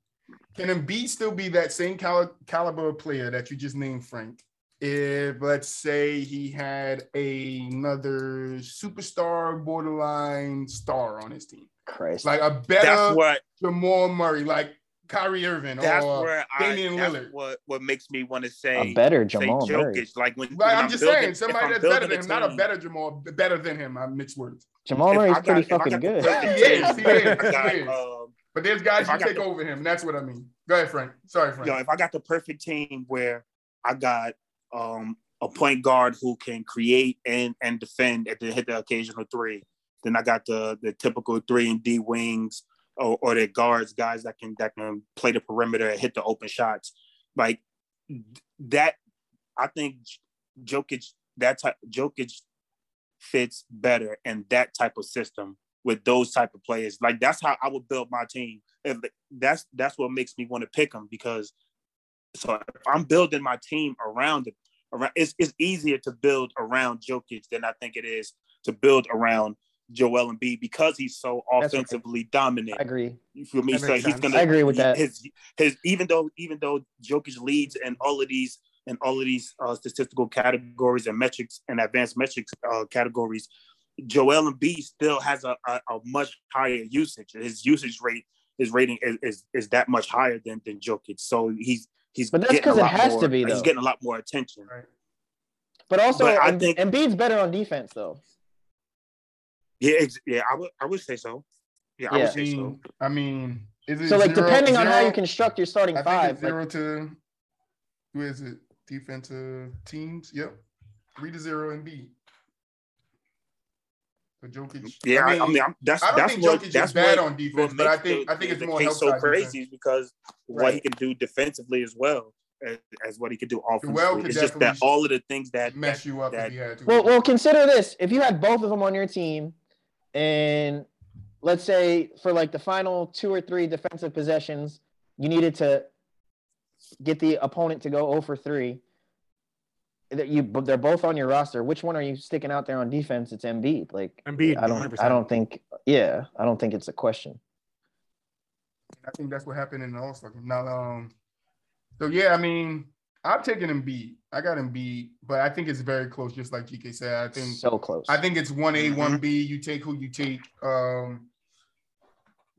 [0.56, 4.42] Can Embiid still be that same cal- caliber player that you just named, Frank?
[4.82, 12.62] If let's say he had another superstar, borderline star on his team, Christ, like a
[12.68, 14.76] better That's what, Jamal Murray, like
[15.08, 17.32] Kyrie Irving that's or where Damian I, Lillard.
[17.32, 20.08] What what makes me want to say a better Jamal Murray.
[20.16, 22.44] Like when, like, when I'm, I'm, just building, saying somebody that's better than him, not
[22.44, 23.98] a better Jamal, better than him.
[23.98, 24.68] I mixed words.
[24.86, 26.24] Jamal Murray's pretty fucking good.
[26.26, 26.96] he is.
[26.98, 27.42] He is.
[27.42, 27.88] He is.
[27.88, 30.48] Um, but there's guys who take the, over him, and that's what I mean.
[30.70, 31.12] Go ahead, Frank.
[31.28, 31.68] Sorry, Frank.
[31.68, 33.46] Yo, if I got the perfect team where
[33.84, 34.34] I got
[34.74, 39.26] um, a point guard who can create and and defend at the hit the occasional
[39.32, 39.64] three,
[40.04, 42.64] then I got the the typical three and D wings
[42.98, 46.24] or, or their guards, guys that can that can play the perimeter and hit the
[46.24, 46.94] open shots.
[47.36, 47.60] Like
[48.60, 48.96] that,
[49.58, 49.98] I think
[50.64, 51.06] Jokic
[51.38, 52.32] that type Jokic
[53.26, 56.98] fits better in that type of system with those type of players.
[57.02, 58.62] Like that's how I would build my team.
[58.84, 58.98] If
[59.32, 61.54] that's that's what makes me want to pick them because
[62.36, 64.56] so if I'm building my team around it,
[64.92, 68.34] around it's, it's easier to build around Jokic than I think it is
[68.66, 69.56] to build around
[69.92, 72.32] Joel B because he's so offensively right.
[72.32, 72.80] dominant.
[72.80, 73.16] I agree.
[73.34, 73.78] You feel me?
[73.78, 74.38] So he's gonna.
[74.38, 74.98] I agree with that.
[74.98, 79.26] His his even though even though Jokic leads in all of these in all of
[79.26, 83.50] these uh, statistical categories and metrics and advanced metrics uh, categories,
[84.06, 87.32] Joel Embiid still has a, a, a, much higher usage.
[87.34, 88.26] His usage rate,
[88.58, 91.20] his rating is, is, is that much higher than than Jokic.
[91.20, 93.44] So he's he's but that's because it has more, to be.
[93.44, 93.54] Though.
[93.54, 94.68] He's getting a lot more attention.
[94.70, 94.86] Right.
[95.90, 98.20] But also, but I think Embiid's better on defense though.
[99.80, 101.44] Yeah, yeah, I would I would say so.
[101.98, 102.80] Yeah, I would say so.
[103.00, 105.98] I mean, is it so like zero, depending zero, on how you construct your starting
[105.98, 107.12] I five, zero like, to
[108.14, 108.58] who is it?
[108.88, 110.32] Defensive teams.
[110.34, 110.56] Yep,
[111.18, 112.08] three to zero and B.
[114.40, 114.94] For Jokic.
[115.06, 117.18] Yeah, I mean, I mean that's I don't that's think what, Jokic that's is bad
[117.18, 119.70] on defense, but I think the, I think it's more so crazy defense.
[119.72, 120.14] because
[120.48, 120.64] right.
[120.64, 122.34] what he can do defensively as well
[122.66, 122.78] as,
[123.08, 123.94] as what he could do offensively.
[123.94, 126.32] well It's just that all of the things that mess that, you up.
[126.32, 129.54] That, well, well, consider this: if you had both of them on your team,
[130.14, 130.86] and
[131.42, 134.80] let's say for like the final two or three defensive possessions,
[135.18, 135.86] you needed to
[137.04, 138.80] get the opponent to go 0 for 3.
[140.12, 141.64] That you they're both on your roster.
[141.64, 143.32] Which one are you sticking out there on defense?
[143.32, 143.92] It's Embiid.
[143.92, 144.62] Like Embiid.
[144.62, 145.00] I don't 100%.
[145.00, 147.40] I don't think yeah, I don't think it's a question.
[149.06, 150.48] I think that's what happened in the All-Star game.
[150.48, 151.12] Now um
[152.00, 152.86] so yeah, I mean,
[153.24, 154.16] I'm taking Embiid.
[154.32, 157.14] I got Embiid, but I think it's very close, just like GK said.
[157.14, 158.06] I think so close.
[158.10, 159.42] I think it's one A, one B.
[159.42, 160.42] You take who you take.
[160.62, 161.28] Um,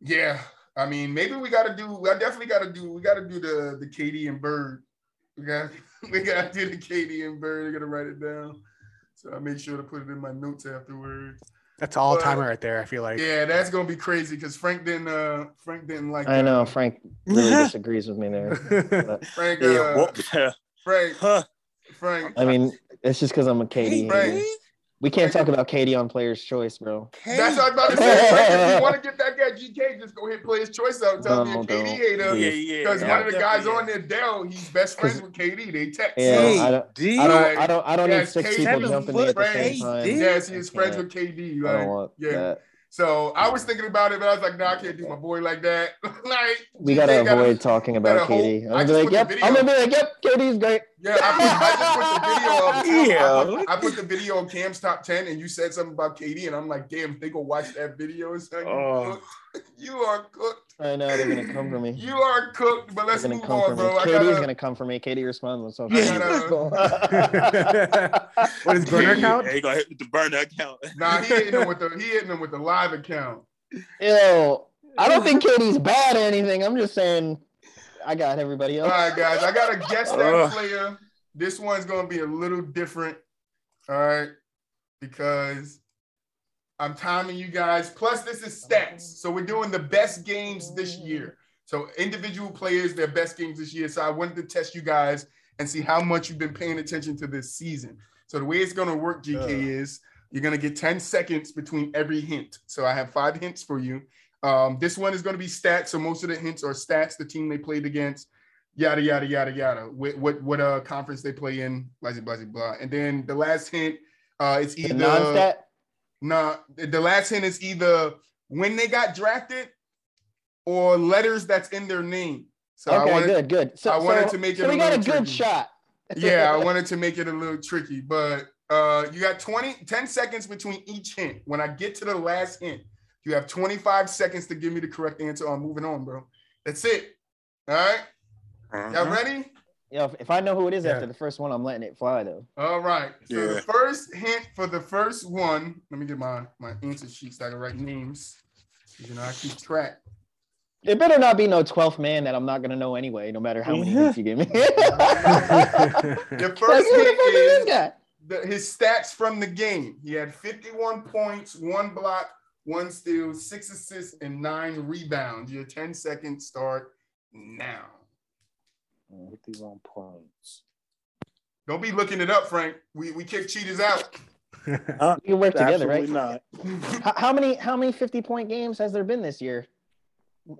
[0.01, 0.41] yeah,
[0.77, 2.07] I mean, maybe we got to do.
[2.09, 2.93] I definitely got to do.
[2.93, 4.83] We got to do the the KD and Bird.
[5.37, 5.71] We got
[6.11, 7.69] we got to do the KD and Bird.
[7.69, 8.61] I got to write it down.
[9.15, 11.41] So I made sure to put it in my notes afterwards.
[11.79, 12.81] That's all timer right there.
[12.81, 13.19] I feel like.
[13.19, 15.09] Yeah, that's gonna be crazy because Frank didn't.
[15.09, 16.29] Uh, Frank didn't like.
[16.29, 16.43] I that.
[16.43, 18.57] know Frank really disagrees with me there.
[19.35, 19.63] Frank.
[19.63, 20.51] Uh, Yeah,
[20.85, 21.17] Frank.
[21.19, 21.43] huh.
[21.95, 22.33] Frank.
[22.37, 22.73] I mean,
[23.03, 24.09] it's just because I'm a KD.
[24.09, 24.43] Frank.
[24.97, 25.03] Hater.
[25.03, 27.11] We can't talk about KD on Player's Choice, bro.
[27.27, 28.29] That's what I'm about to say.
[28.31, 31.03] Frank, if you want to get that guy GK, just go hit play his choice
[31.03, 31.23] out.
[31.23, 31.87] Tell No, me a KD don't.
[31.87, 32.37] hater.
[32.37, 32.79] Yeah, yeah.
[32.83, 35.73] Because yeah, one of the guys definitely, on there, Dell, he's best friends with KD.
[35.73, 36.15] They text.
[36.17, 36.95] Yeah, Hey, I don't.
[36.95, 37.19] D.
[37.19, 37.59] I don't.
[37.59, 37.87] I don't.
[37.87, 39.81] I don't yes, need six KD people seven jumping me at the foot same eight,
[39.81, 40.05] time.
[40.05, 40.19] dude.
[40.19, 41.67] Yes, he is friends with KD.
[41.67, 42.31] I don't want yeah.
[42.33, 42.63] that.
[42.89, 45.17] So I was thinking about it, but I was like, nah, I can't do my
[45.17, 45.91] boy like that.
[46.25, 48.71] like, We gotta gotta- avoid talking gotta about hold- KD.
[48.73, 49.29] I I'm gonna be like, yep.
[49.29, 50.23] video- I'm gonna be like, yep.
[50.25, 50.83] KD's great.
[50.99, 52.87] Yeah, I put, I just put the video up.
[53.07, 53.41] Yeah.
[53.41, 56.19] I put, I put the video on Cam's top 10 and you said something about
[56.19, 59.21] KD, and I'm like, damn, if they go watch that video, son, you, Oh.
[59.79, 60.75] you are cooked.
[60.81, 61.91] I know they're gonna come for me.
[61.97, 63.93] You are cooked, but They're let's gonna move come on, for bro.
[63.95, 63.99] me.
[64.01, 64.99] KD's gotta, gonna come for me.
[65.01, 66.31] KD responds on social I media.
[68.65, 69.21] what is burner account?
[69.23, 69.47] count?
[69.47, 70.79] Yeah, you gonna hit with the burner account.
[70.97, 73.43] nah, he hitting them with the he hitting them with the live account.
[74.01, 74.67] Yo,
[74.99, 76.63] I don't think KD's bad or anything.
[76.65, 77.39] I'm just saying,
[78.07, 78.91] I got everybody else.
[78.91, 80.53] All right, guys, I gotta guess that Ugh.
[80.53, 80.99] player.
[81.35, 83.19] This one's gonna be a little different,
[83.89, 84.31] all right,
[85.01, 85.81] because
[86.79, 87.91] I'm timing you guys.
[87.91, 91.07] Plus, this is stats, so we're doing the best games this mm.
[91.07, 91.37] year.
[91.65, 93.89] So individual players, their best games this year.
[93.89, 95.27] So I wanted to test you guys
[95.59, 97.99] and see how much you've been paying attention to this season.
[98.29, 99.51] So the way it's gonna work, GK, Ugh.
[99.51, 100.01] is
[100.31, 102.59] you're gonna get 10 seconds between every hint.
[102.67, 104.03] So I have five hints for you.
[104.47, 105.89] Um, this one is going to be stats.
[105.89, 108.29] So most of the hints are stats, the team they played against,
[108.77, 109.81] yada yada yada yada.
[109.83, 112.75] What what what uh conference they play in, blah blah blah blah.
[112.81, 113.97] And then the last hint,
[114.39, 115.67] uh, it's either non-stat.
[116.23, 116.57] nah.
[116.77, 118.13] The last hint is either
[118.49, 119.69] when they got drafted
[120.65, 122.47] or letters that's in their name.
[122.77, 123.79] So I Okay, wanted, good, good.
[123.79, 125.31] So I wanted so- to make it So a we got a good tricky.
[125.33, 125.71] shot.
[126.17, 130.07] yeah, I wanted to make it a little tricky, but uh, you got 20, 10
[130.07, 131.41] seconds between each hint.
[131.47, 132.83] When I get to the last hint,
[133.27, 135.47] you have 25 seconds to give me the correct answer.
[135.49, 136.25] I'm moving on, bro.
[136.65, 137.17] That's it.
[137.69, 138.01] All right.
[138.73, 139.11] Y'all Mhm.
[139.11, 139.53] ready?
[139.91, 140.93] Yeah, if, if I know who it is Yeah.
[140.93, 142.45] after the first one, I'm letting it fly though.
[142.57, 143.13] All right.
[143.29, 143.61] So the Yeah.
[143.61, 147.51] first hint for the first one, let me get my, my answer sheets that I
[147.51, 148.37] can write names.
[148.99, 149.99] You know, I keep track.
[150.85, 153.61] It better not be no 12th man that I'm not gonna know anyway, no matter
[153.63, 154.13] how many Yeah.
[154.13, 154.45] hints you give me.
[156.39, 157.93] The first who the hint is this is guy?
[158.29, 159.99] the, his stats from the game.
[160.05, 162.31] He had 51 points, one block,
[162.67, 165.51] one steal, six assists, and nine rebounds.
[165.51, 166.93] Your 10 seconds start
[167.33, 167.85] now.
[169.31, 170.63] 51 points.
[171.69, 172.77] Don't be looking it up, Frank.
[172.95, 174.09] We we kick cheaters out.
[174.67, 174.77] We
[175.29, 176.03] can work together, right?
[176.03, 176.43] Absolutely not.
[177.05, 179.65] How, how many how many 50 point games has there been this year?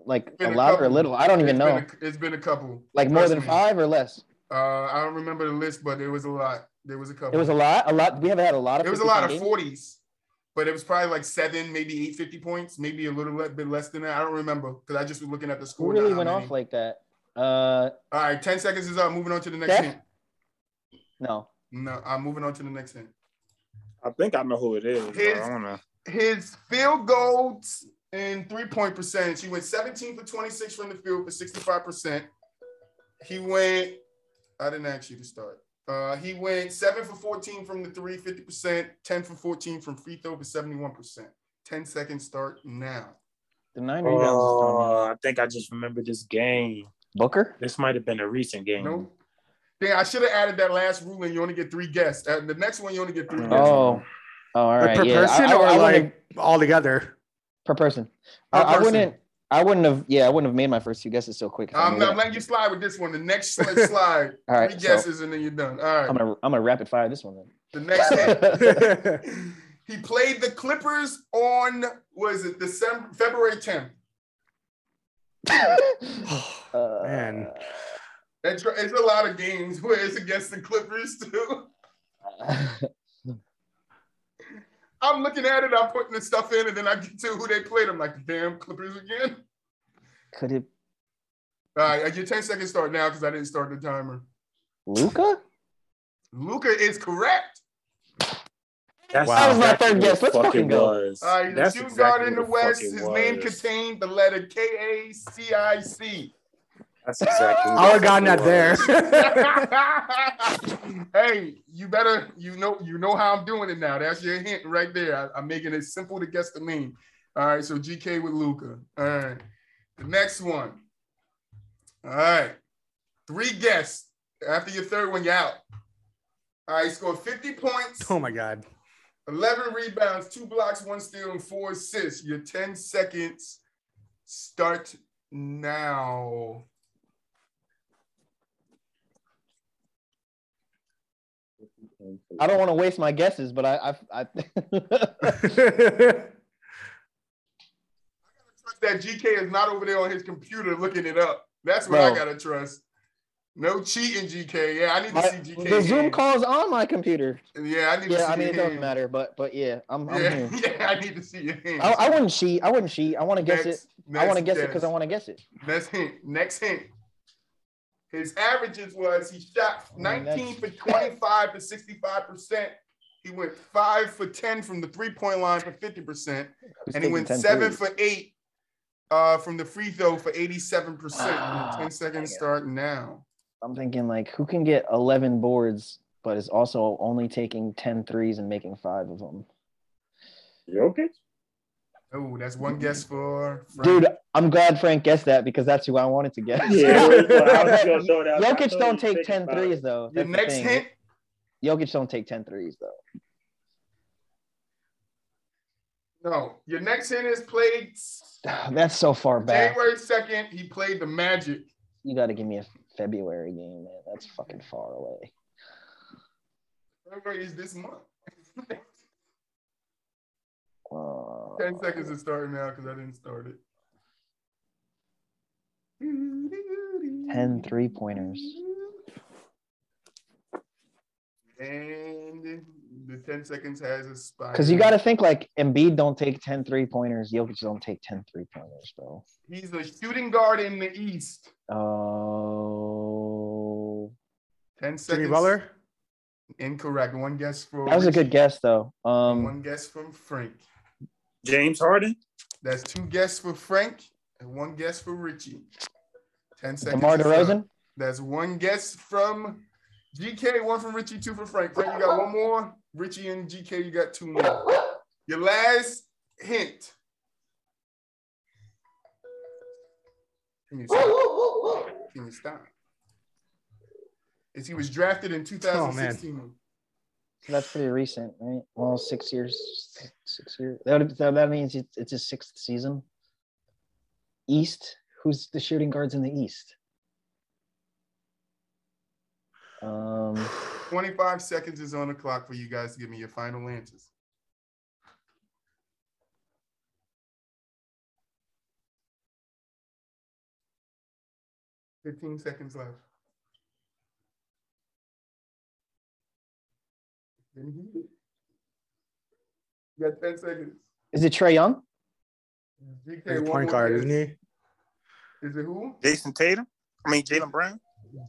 [0.05, 1.13] Like Been a a lot or a little?
[1.17, 1.75] I don't even It's know.
[1.75, 2.83] been a- it's been a couple.
[2.95, 3.47] Like more than me.
[3.47, 4.23] five or less?
[4.49, 6.69] Uh, I don't remember the list, but it was a lot.
[6.85, 7.35] There was a couple.
[7.35, 7.91] It was a lot.
[7.91, 8.21] A lot.
[8.21, 8.87] We haven't had a lot of.
[8.87, 9.43] It was a 50 lot of games?
[9.43, 9.99] forties,
[10.57, 13.91] but it was probably like seven, maybe eight fifty points, maybe a little bit less
[13.91, 14.17] than that.
[14.17, 15.93] I don't remember because I just was looking at the Who score.
[15.93, 16.97] really went how off like that?
[17.37, 19.13] Uh, All right, ten seconds is up.
[19.13, 19.85] Moving on to the next Steph?
[19.85, 19.99] hint.
[21.21, 21.49] no.
[21.71, 23.09] No, I'm moving on to the next hint.
[24.03, 25.05] I think I know who it is.
[25.05, 25.81] but His- I wanna.
[26.07, 29.43] His field goals and three point percentage.
[29.43, 32.25] He went 17 for 26 from the field for 65 percent.
[33.27, 33.95] He went.
[34.59, 35.59] I didn't ask you to start.
[35.89, 38.89] Uh, he went seven for 14 from the three, 50 percent.
[39.05, 41.29] 10 for 14 from free throw for 71 percent.
[41.65, 43.09] 10 seconds start now.
[43.75, 44.25] The nine rebounds.
[44.29, 46.87] Oh, I think I just remember this game.
[47.15, 47.57] Booker.
[47.61, 48.85] This might have been a recent game.
[48.85, 49.11] No.
[49.81, 52.27] Yeah, I should have added that last rule, and you only get three guests.
[52.27, 53.55] Uh, the next one, you only get three guests.
[53.55, 54.03] Oh.
[54.55, 55.21] Oh, all Like per yeah.
[55.23, 57.19] I- person I, or I wouldn't have- like all together?
[57.67, 58.05] per person?
[58.53, 59.15] Per I, I wouldn't.
[59.51, 60.05] I wouldn't have.
[60.09, 61.71] Yeah, I wouldn't have made my first two guesses so quick.
[61.71, 62.17] if I I'm knew not that.
[62.17, 63.13] letting you slide with this one.
[63.13, 65.79] The next slide, slide All right, three so- guesses, and then you're done.
[65.79, 66.09] All right.
[66.09, 66.33] I'm gonna.
[66.43, 69.55] I'm gonna rapid fire this one The next hint.
[69.89, 73.91] He played the Clippers on was it December February 10th.
[75.49, 75.77] Uh,
[77.05, 77.47] Man.
[78.43, 81.67] It's, it's a lot of games where it's against the Clippers too.
[85.03, 87.47] I'm looking at it, I'm putting the stuff in, and then I get to who
[87.47, 87.89] they played.
[87.89, 89.37] I'm like, damn Clippers again.
[90.35, 90.65] Could it
[91.79, 94.23] All right, I get 10 seconds start now because I didn't start the timer.
[94.87, 95.39] Luka?
[96.33, 97.61] Luka is correct.
[98.19, 100.23] That's That was my exactly third guess.
[100.23, 100.85] what Let's fuck fucking go.
[100.87, 101.23] was.
[101.23, 102.83] All right, he's That's a shooting exactly guard in the West.
[102.83, 106.35] it His name contained the letter K A C I C.
[107.07, 107.71] That's exactly.
[107.71, 108.75] I would have gotten that there.
[111.15, 113.99] hey, you better you know you know how I'm doing it now.
[113.99, 115.31] That's your hint right there.
[115.35, 116.97] I, am making it simple to guess the name.
[117.37, 118.79] All right, so GK with Luka.
[118.99, 119.39] All right,
[119.99, 120.81] the next one.
[122.05, 122.57] All right,
[123.29, 124.09] three guests.
[124.47, 125.55] After your third one, you're out.
[126.69, 128.11] All right, he scored 50 points.
[128.11, 128.67] Oh my god.
[129.29, 132.25] 11 rebounds, two blocks, one steal, and four assists.
[132.25, 133.61] Your 10 seconds
[134.25, 134.95] start
[135.33, 136.65] now.
[142.41, 144.27] I don't want to waste my guesses, but I, I, I
[148.81, 151.49] that GK is not over there on his computer looking it up.
[151.65, 152.13] That's what no.
[152.13, 152.83] I gotta trust.
[153.59, 154.81] No cheating, GK.
[154.81, 155.71] Yeah, I need to my, see GK.
[155.71, 157.41] The Zoom calls on my computer.
[157.55, 158.33] Yeah, I need yeah, to see.
[158.33, 160.09] I mean, it doesn't matter, but but yeah, I'm.
[160.11, 160.49] I'm yeah,
[160.79, 161.81] yeah, I need to see your hands.
[161.83, 162.63] I, I wouldn't cheat.
[162.63, 163.17] I wouldn't cheat.
[163.17, 163.87] I want to guess it.
[164.15, 165.41] I want to guess, guess it because I want to guess it.
[165.67, 166.13] Next hint.
[166.23, 166.83] Next hint.
[168.13, 172.71] His averages was he shot 19 for 25 to 65 percent.
[173.25, 176.49] He went five for 10 from the three point line for 50 percent,
[176.95, 177.79] and he went seven threes.
[177.79, 178.35] for eight
[179.11, 181.37] uh, from the free throw for 87 percent.
[181.37, 183.25] Ah, 10 seconds start now.
[183.63, 188.39] I'm thinking like who can get 11 boards, but is also only taking 10 threes
[188.39, 189.45] and making five of them.
[190.69, 190.91] Jokic.
[190.95, 191.09] Okay?
[192.15, 194.05] Oh, that's one guess for Frank.
[194.05, 194.17] dude.
[194.37, 196.61] I'm glad Frank guessed that because that's who I wanted to guess.
[196.71, 200.11] Yeah, Jokic don't take 10 threes though.
[200.13, 200.87] That's the next the hint.
[201.65, 202.91] Jokic don't take 10 threes though.
[206.23, 207.97] No, your next hint is played.
[208.73, 209.75] That's so far back.
[209.75, 211.63] January 2nd, he played the Magic.
[212.05, 212.67] You got to give me a
[212.99, 214.03] February game, man.
[214.07, 215.33] That's fucking far away.
[217.11, 218.03] February is this month.
[220.93, 223.55] uh, 10 seconds to start now because I didn't start it.
[226.01, 228.41] 10 three pointers.
[231.59, 232.63] And
[233.07, 234.53] the 10 seconds has a spot.
[234.53, 237.33] Because you got to think like Embiid don't take 10 three pointers.
[237.33, 239.25] Jokic don't take 10 three pointers, bro.
[239.51, 241.51] He's a shooting guard in the East.
[241.71, 242.97] Oh.
[244.81, 245.23] 10 seconds.
[245.23, 245.65] Jimmy Butler?
[246.59, 247.15] Incorrect.
[247.15, 247.89] One guess for.
[247.89, 248.21] That was Richie.
[248.21, 248.93] a good guess, though.
[249.05, 250.53] Um, one guess from Frank.
[251.45, 252.17] James Harden?
[252.63, 254.03] That's two guesses for Frank
[254.41, 255.63] and one guess for Richie.
[256.61, 257.01] 10 seconds.
[257.01, 257.65] DeMar DeRozan?
[257.97, 259.65] That's one guess from
[260.19, 261.75] GK, one from Richie, two for Frank.
[261.75, 262.75] Frank, you got one more.
[262.95, 264.67] Richie and GK, you got two more.
[265.27, 266.05] Your last
[266.39, 266.93] hint.
[270.69, 272.13] Can you stop?
[272.13, 272.63] Can you stop?
[274.55, 276.41] Is he was drafted in 2016.
[276.43, 276.51] Oh,
[277.49, 278.63] That's pretty recent, right?
[278.75, 279.91] Well, six years,
[280.25, 280.81] six years.
[280.87, 283.03] That, that means it's his sixth season.
[284.49, 284.97] East.
[285.23, 286.77] Who's the shooting guards in the East?
[289.83, 290.37] Um,
[290.89, 294.09] 25 seconds is on the clock for you guys to give me your final answers.
[302.03, 302.93] Fifteen seconds left.
[307.57, 308.05] You
[310.01, 310.75] got 10 seconds.
[311.13, 311.83] Is it Trae Young?
[313.07, 314.35] GK, point guard, isn't he?
[315.47, 315.95] Is it who?
[316.03, 316.67] Jayson Tatum?
[317.05, 317.81] I mean, Jaylen Brown?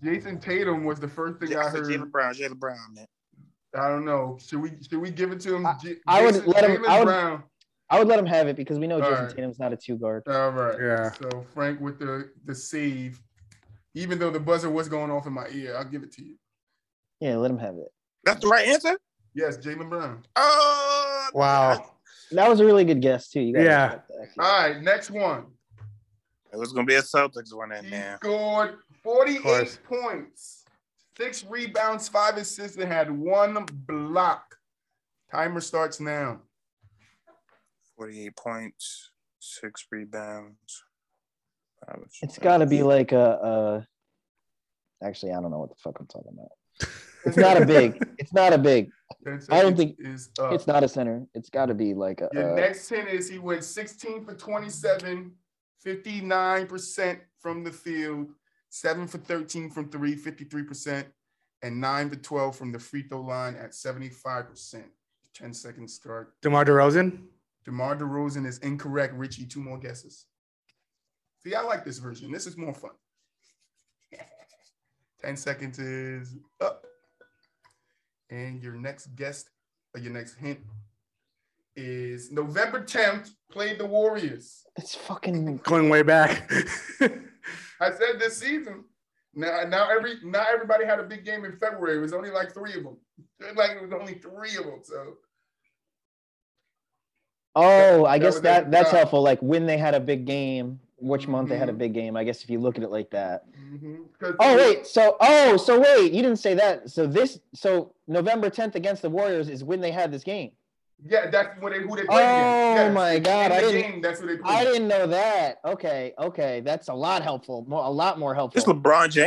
[0.04, 1.86] Jayson Tatum was the first thing yeah, I heard.
[1.86, 3.08] Jaylen Brown, Jaylen Brown, man.
[3.76, 4.38] I don't know.
[4.42, 5.66] Should we should we give it to him?
[5.66, 5.76] I,
[6.08, 6.86] I would let him.
[6.88, 7.44] I would, Brown.
[7.90, 9.36] I would let him have it because we know All Jayson right.
[9.36, 10.24] Tatum's not a two guard.
[10.28, 10.78] All right.
[10.80, 11.12] Yeah.
[11.12, 13.22] So Frank with the the save,
[13.94, 16.36] even though the buzzer was going off in my ear, I'll give it to you.
[17.20, 17.88] Yeah, let him have it.
[18.24, 18.98] That's the right answer.
[19.34, 20.26] Yes, Jaylen Brown.
[20.36, 21.97] Oh wow.
[22.32, 23.42] That was a really good guess too.
[23.42, 24.00] yeah.
[24.40, 25.46] All right, next one.
[26.52, 28.18] It was gonna be a Celtics one in there.
[28.22, 30.66] Scored 48 points,
[31.18, 34.56] six rebounds, five assists, and had one block.
[35.32, 36.40] Timer starts now.
[37.98, 40.84] 48 points, six rebounds.
[42.22, 43.86] It's got to be like a,
[45.02, 45.06] a.
[45.06, 46.90] Actually, I don't know what the fuck I'm talking about.
[47.26, 48.02] It's not a big.
[48.18, 48.90] It's not a big.
[49.50, 51.26] I don't think is it's not a center.
[51.34, 52.30] It's got to be like a.
[52.34, 55.32] Your uh, next 10 is he went 16 for 27,
[55.86, 58.30] 59% from the field,
[58.70, 61.06] seven for 13 from three, 53%,
[61.62, 64.84] and nine for 12 from the free throw line at 75%.
[65.34, 66.34] 10 seconds start.
[66.42, 67.22] DeMar DeRozan?
[67.66, 69.14] DeMar DeRozan is incorrect.
[69.14, 70.26] Richie, two more guesses.
[71.44, 72.32] See, I like this version.
[72.32, 72.92] This is more fun.
[75.22, 76.87] 10 seconds is up.
[78.30, 79.50] And your next guest,
[79.96, 80.60] or your next hint,
[81.76, 84.66] is November 10th, played the Warriors.
[84.76, 86.52] It's fucking going way back.
[87.80, 88.84] I said this season.
[89.34, 91.98] Now, now every not everybody had a big game in February.
[91.98, 92.98] It was only like three of them.
[93.56, 94.80] Like it was only three of them.
[94.82, 95.14] So.
[97.56, 99.22] Oh, I guess that that's helpful.
[99.22, 101.32] Like when they had a big game, which mm-hmm.
[101.32, 101.80] month they had a mm-hmm.
[101.80, 102.18] big game.
[102.18, 103.46] I guess if you look at it like that.
[103.56, 104.32] Mm-hmm.
[104.40, 106.90] Oh wait, so oh so wait, you didn't say that.
[106.90, 110.52] So this so November 10th against the Warriors is when they had this game.
[111.06, 112.44] Yeah, that's when they who they played against.
[112.44, 112.96] oh, against.
[112.96, 113.92] my god, I didn't.
[113.92, 114.56] Game, that's what they played.
[114.56, 115.60] I didn't know that.
[115.64, 117.66] Okay, okay, that's a lot helpful.
[117.68, 118.58] More, a lot more helpful.
[118.58, 119.18] It's LeBron James.